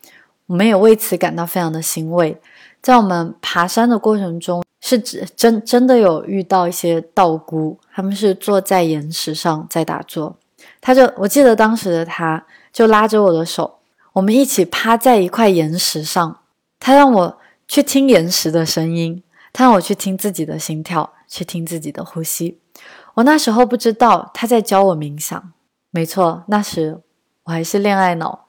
[0.47, 2.39] 我们也为此感到非常的欣慰。
[2.81, 10.37] 在我们爬山的过程中，是指真真的有遇到一些道姑，他们是坐在岩石上在打坐。
[10.79, 13.79] 他就我记得当时的他，就拉着我的手，
[14.13, 16.39] 我们一起趴在一块岩石上。
[16.79, 17.37] 他让我
[17.67, 22.59] 去听岩石的声音，他让我去听自己的心跳，去听自己的呼吸。
[23.15, 25.51] 我那时候不知道他在教我冥想，
[25.89, 27.01] 没错，那时
[27.45, 28.45] 我还是恋爱脑。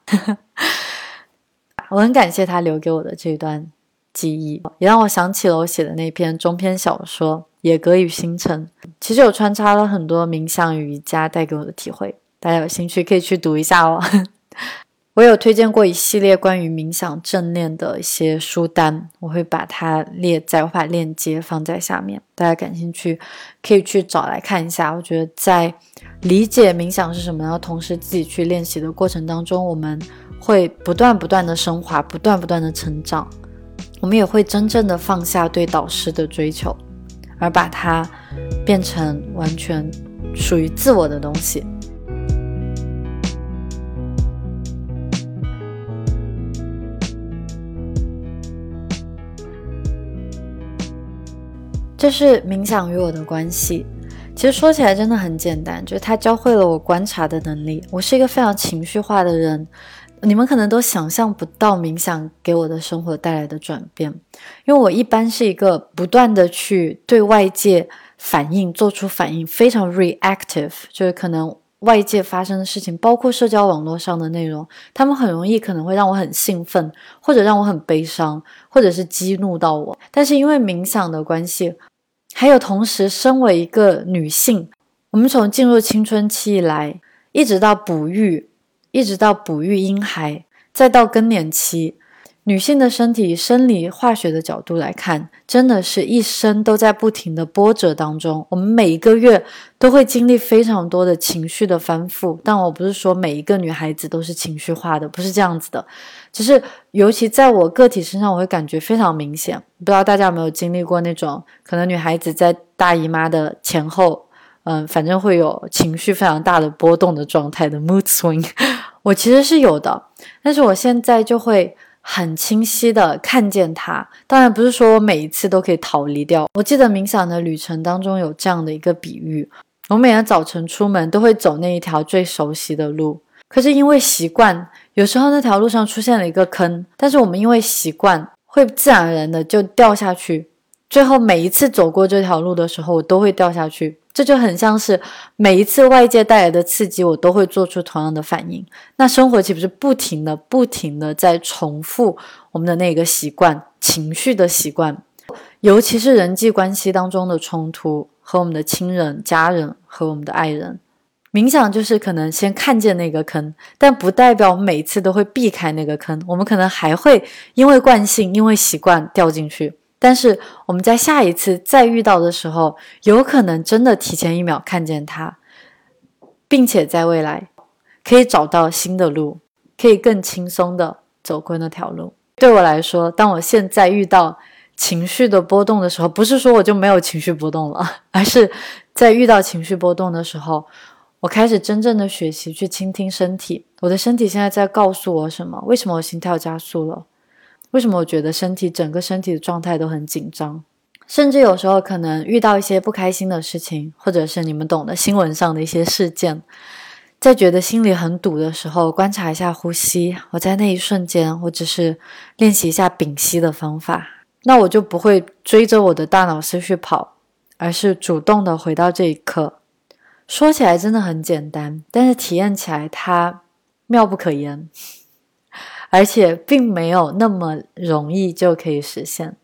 [1.91, 3.67] 我很感谢他留给我的这段
[4.13, 8.69] 记忆，也让我想起了我写的那篇中篇小说《野格与星辰》，
[9.01, 14.03] 其实有穿插了很多冥想与瑜伽带给我的体会，大家有兴趣可以去读一下哦。
[15.15, 23.19] 我有推荐过一系列关于冥想正念的一些书单，我会把它列在，我把链接放在下面，大家感兴趣
[23.63, 24.93] 可以去找来看一下。
[24.93, 25.73] 我觉得在
[26.21, 29.99] 理解冥想是什么，然后同时自己去练习的过程当中，我们
[30.41, 33.29] 会不断不断的升华，不断不断的成长，
[34.01, 36.77] 我们也会真正的放下对导师的追求，
[37.39, 38.09] 而把它
[38.65, 39.91] 变成完全
[40.35, 41.65] 属于自我的东西。
[51.99, 53.85] 这是冥想与我的关系。
[54.37, 57.83] 其实说起来真的很简单，就是它教会了我观察的能力。
[57.91, 59.67] 我是一个非常情绪化的人，
[60.23, 64.13] 你们可能都想象不到冥想给我的生活带来的转变。
[64.65, 67.89] 因为我一般是一个不断的去对外界
[68.19, 76.91] 反应、做出反应，非常 reactive，就是可能外界发生的事情，包括社交网络上的内容，他们很容易可能会让我很兴奋，
[77.21, 79.99] 或者让我很悲伤，或者是激怒到我。
[80.11, 81.75] 但是因为冥想的关系。
[82.35, 84.69] 还有，同时，身为一个女性，
[85.11, 87.01] 我们从进入青春期以来，
[87.33, 88.51] 一直到哺育，
[88.97, 91.99] 一直到哺育婴孩，再到更年期。
[92.45, 98.47] 女性的身体生理化学的角度来看，真的是一生都在不停的波折当中。
[98.49, 99.45] 我们每一个月
[99.79, 105.85] 都会经历非常多的情绪的翻覆，但我不是说每一个女孩子都是情绪化的，不是这样子的。
[106.33, 109.63] 只是尤其在我个体身上，我会感觉非常明显。
[109.81, 114.27] 不知道大家有没有经历过那种，可能女孩子在大姨妈的前后，
[114.63, 118.49] 嗯，反正会有情绪非常大的波动的状态的 mood swing。
[119.07, 120.03] 我其实是有的，
[120.43, 121.77] 但是我现在就会。
[122.09, 126.47] 很清晰的看见它，当然不是说我每一次都可以逃离掉。
[126.55, 129.51] 我记得冥想的旅程当中有这样的一个比喻：
[129.89, 140.49] 我每天早晨出门都会走那一条最熟悉的路，可是因为习惯，有时候那条路上出现了一个坑，但是我们因为习惯，会自然而然的就掉下去。
[140.89, 143.99] 最后每一次走过这条路的时候，我都会掉下去。
[144.13, 144.99] 这就很像是
[145.37, 148.65] 每一次外界带来的刺激，我都会做出同样的反应。
[148.97, 152.17] 那生活岂不是不停的、不停的在重复
[152.53, 154.97] 我们的那个习惯、情绪的习惯？
[155.61, 160.81] 尤其是人际关系当中的冲突，和我们的亲人、家人和我们的爱人。
[161.33, 166.23] 冥想就是可能先看见那个坑，但不代表我们每一次都会避开那个坑。
[166.27, 167.23] 我们可能还会
[167.53, 169.75] 因为惯性、因为习惯掉进去。
[170.07, 175.37] 但是我们在下一次再遇到的时候，有可能真的提前一秒看见它，
[176.47, 177.49] 并且在未来
[178.05, 179.41] 可以找到新的路，
[179.77, 182.15] 可以更轻松的走过那条路。
[182.37, 184.39] 对我来说，当我现在遇到
[184.77, 188.49] 情绪的波动的时候，不是说我就没有情绪波动了， 而是
[188.95, 190.65] 在遇到情绪波动的时候，
[191.19, 195.61] 我开始真正的学习去倾听身体，我的身体现在在告诉我什么？
[195.67, 197.07] 为什么我心跳加速了？
[197.77, 200.65] 为什么我觉得身体整个身体的状态都很紧张？
[201.07, 206.41] 甚至有时候可能遇到一些不开心的事情，或者是你们懂的新闻上的一些事件，
[207.21, 210.17] 在觉得心里很堵的时候，观察一下呼吸。
[210.31, 211.99] 我在那一瞬间，我只是
[212.39, 214.09] 练习一下屏息的方法，
[214.45, 217.19] 那我就不会追着我的大脑思绪跑，
[217.59, 219.59] 而是主动的回到这一刻。
[220.27, 223.43] 说起来真的很简单，但是体验起来它
[223.87, 224.67] 妙不可言，
[225.97, 229.35] 而且并没有那么容易就可以实现。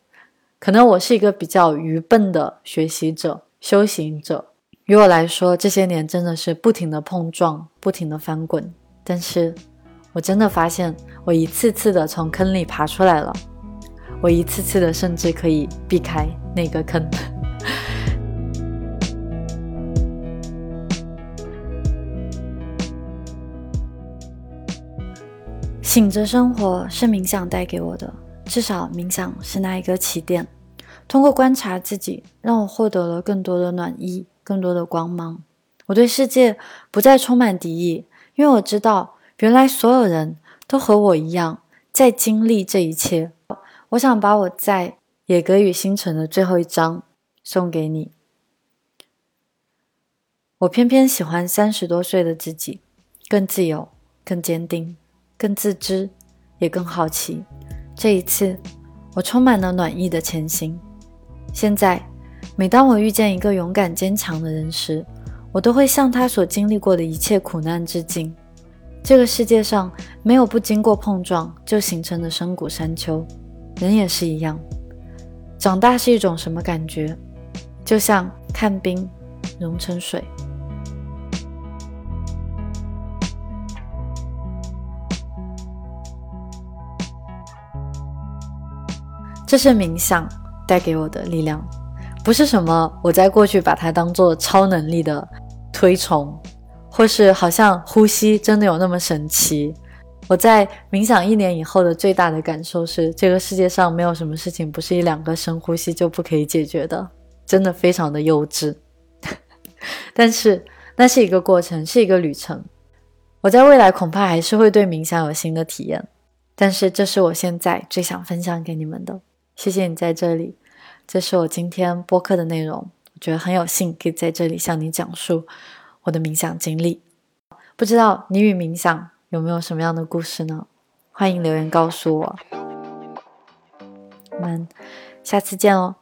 [0.59, 4.49] 可能我是一个比较愚笨的学习者、修行者。
[4.85, 8.71] 于我来说，这些年真的是不停的碰撞，不停的翻滚。
[9.03, 9.55] 但是，
[10.13, 10.95] 我真的发现，
[11.25, 13.33] 我一次次的从坑里爬出来了。
[14.21, 17.03] 我一次次的，甚至可以避开那个坑。
[25.93, 28.15] 醒着生活是冥想带给我的，
[28.47, 30.49] 至少冥想是那一个起点。
[31.07, 34.25] 通过观察自己，让我获得了更多的暖意。
[34.43, 35.43] 更多的光芒，
[35.85, 36.57] 我对世界
[36.91, 41.61] 不再充满敌意，因为我知道，原来所有人都和我一样
[41.93, 43.31] 在经历这一切。
[43.91, 44.89] 我想把我在
[45.27, 47.03] 《野格与星辰》的最后一章
[47.45, 48.13] 送给你。
[50.61, 52.81] 我偏偏喜欢三十多岁的自己，
[53.29, 53.91] 更自由，
[54.25, 54.97] 更坚定，
[55.43, 56.09] 更自知，
[56.61, 57.43] 也更好奇。
[57.97, 58.57] 这一次，
[59.13, 60.79] 我充满了暖意的前行。
[61.53, 62.01] 现在。
[62.55, 65.05] 每当我遇见一个勇敢坚强的人时，
[65.53, 68.35] 我都会向他所经历过的一切苦难致敬。
[69.03, 69.91] 这个世界上
[70.23, 73.25] 没有不经过碰撞就形成的深谷山丘，
[73.77, 74.59] 人也是一样。
[75.57, 77.17] 长大是一种什么感觉？
[77.85, 79.09] 就像看冰
[79.59, 80.23] 融成水。
[89.53, 90.27] 这是冥想
[90.67, 91.63] 带给我的力量。
[92.25, 95.29] 不是什么我在过去把它当做超能力的
[95.71, 96.35] 推崇，
[96.91, 99.75] 或是好像呼吸真的有那么神奇。
[100.27, 107.07] 我在冥想一年以后的最大的感受是，这个世界上没有什么事情不是一两个深呼吸就不可以解决的，
[107.45, 108.75] 真的非常的幼稚。
[110.17, 110.65] 但是
[110.97, 112.65] 那是一个过程，是一个旅程。
[113.43, 116.09] 我在未来恐怕还是会对冥想有新的体验，
[116.57, 119.21] 但是这是我现在最想分享给你们的。
[119.55, 120.57] 谢谢你在这里。
[121.07, 125.47] 这是我今天播客的内容，我觉得很有幸可以在这里向你讲述
[126.03, 127.03] 我的冥想经历。
[127.77, 130.67] 不知道你与冥想有没有什么样的故事呢？
[131.11, 132.37] 欢迎留言告诉我。
[134.31, 134.67] 我们
[135.23, 135.97] 下次见哦。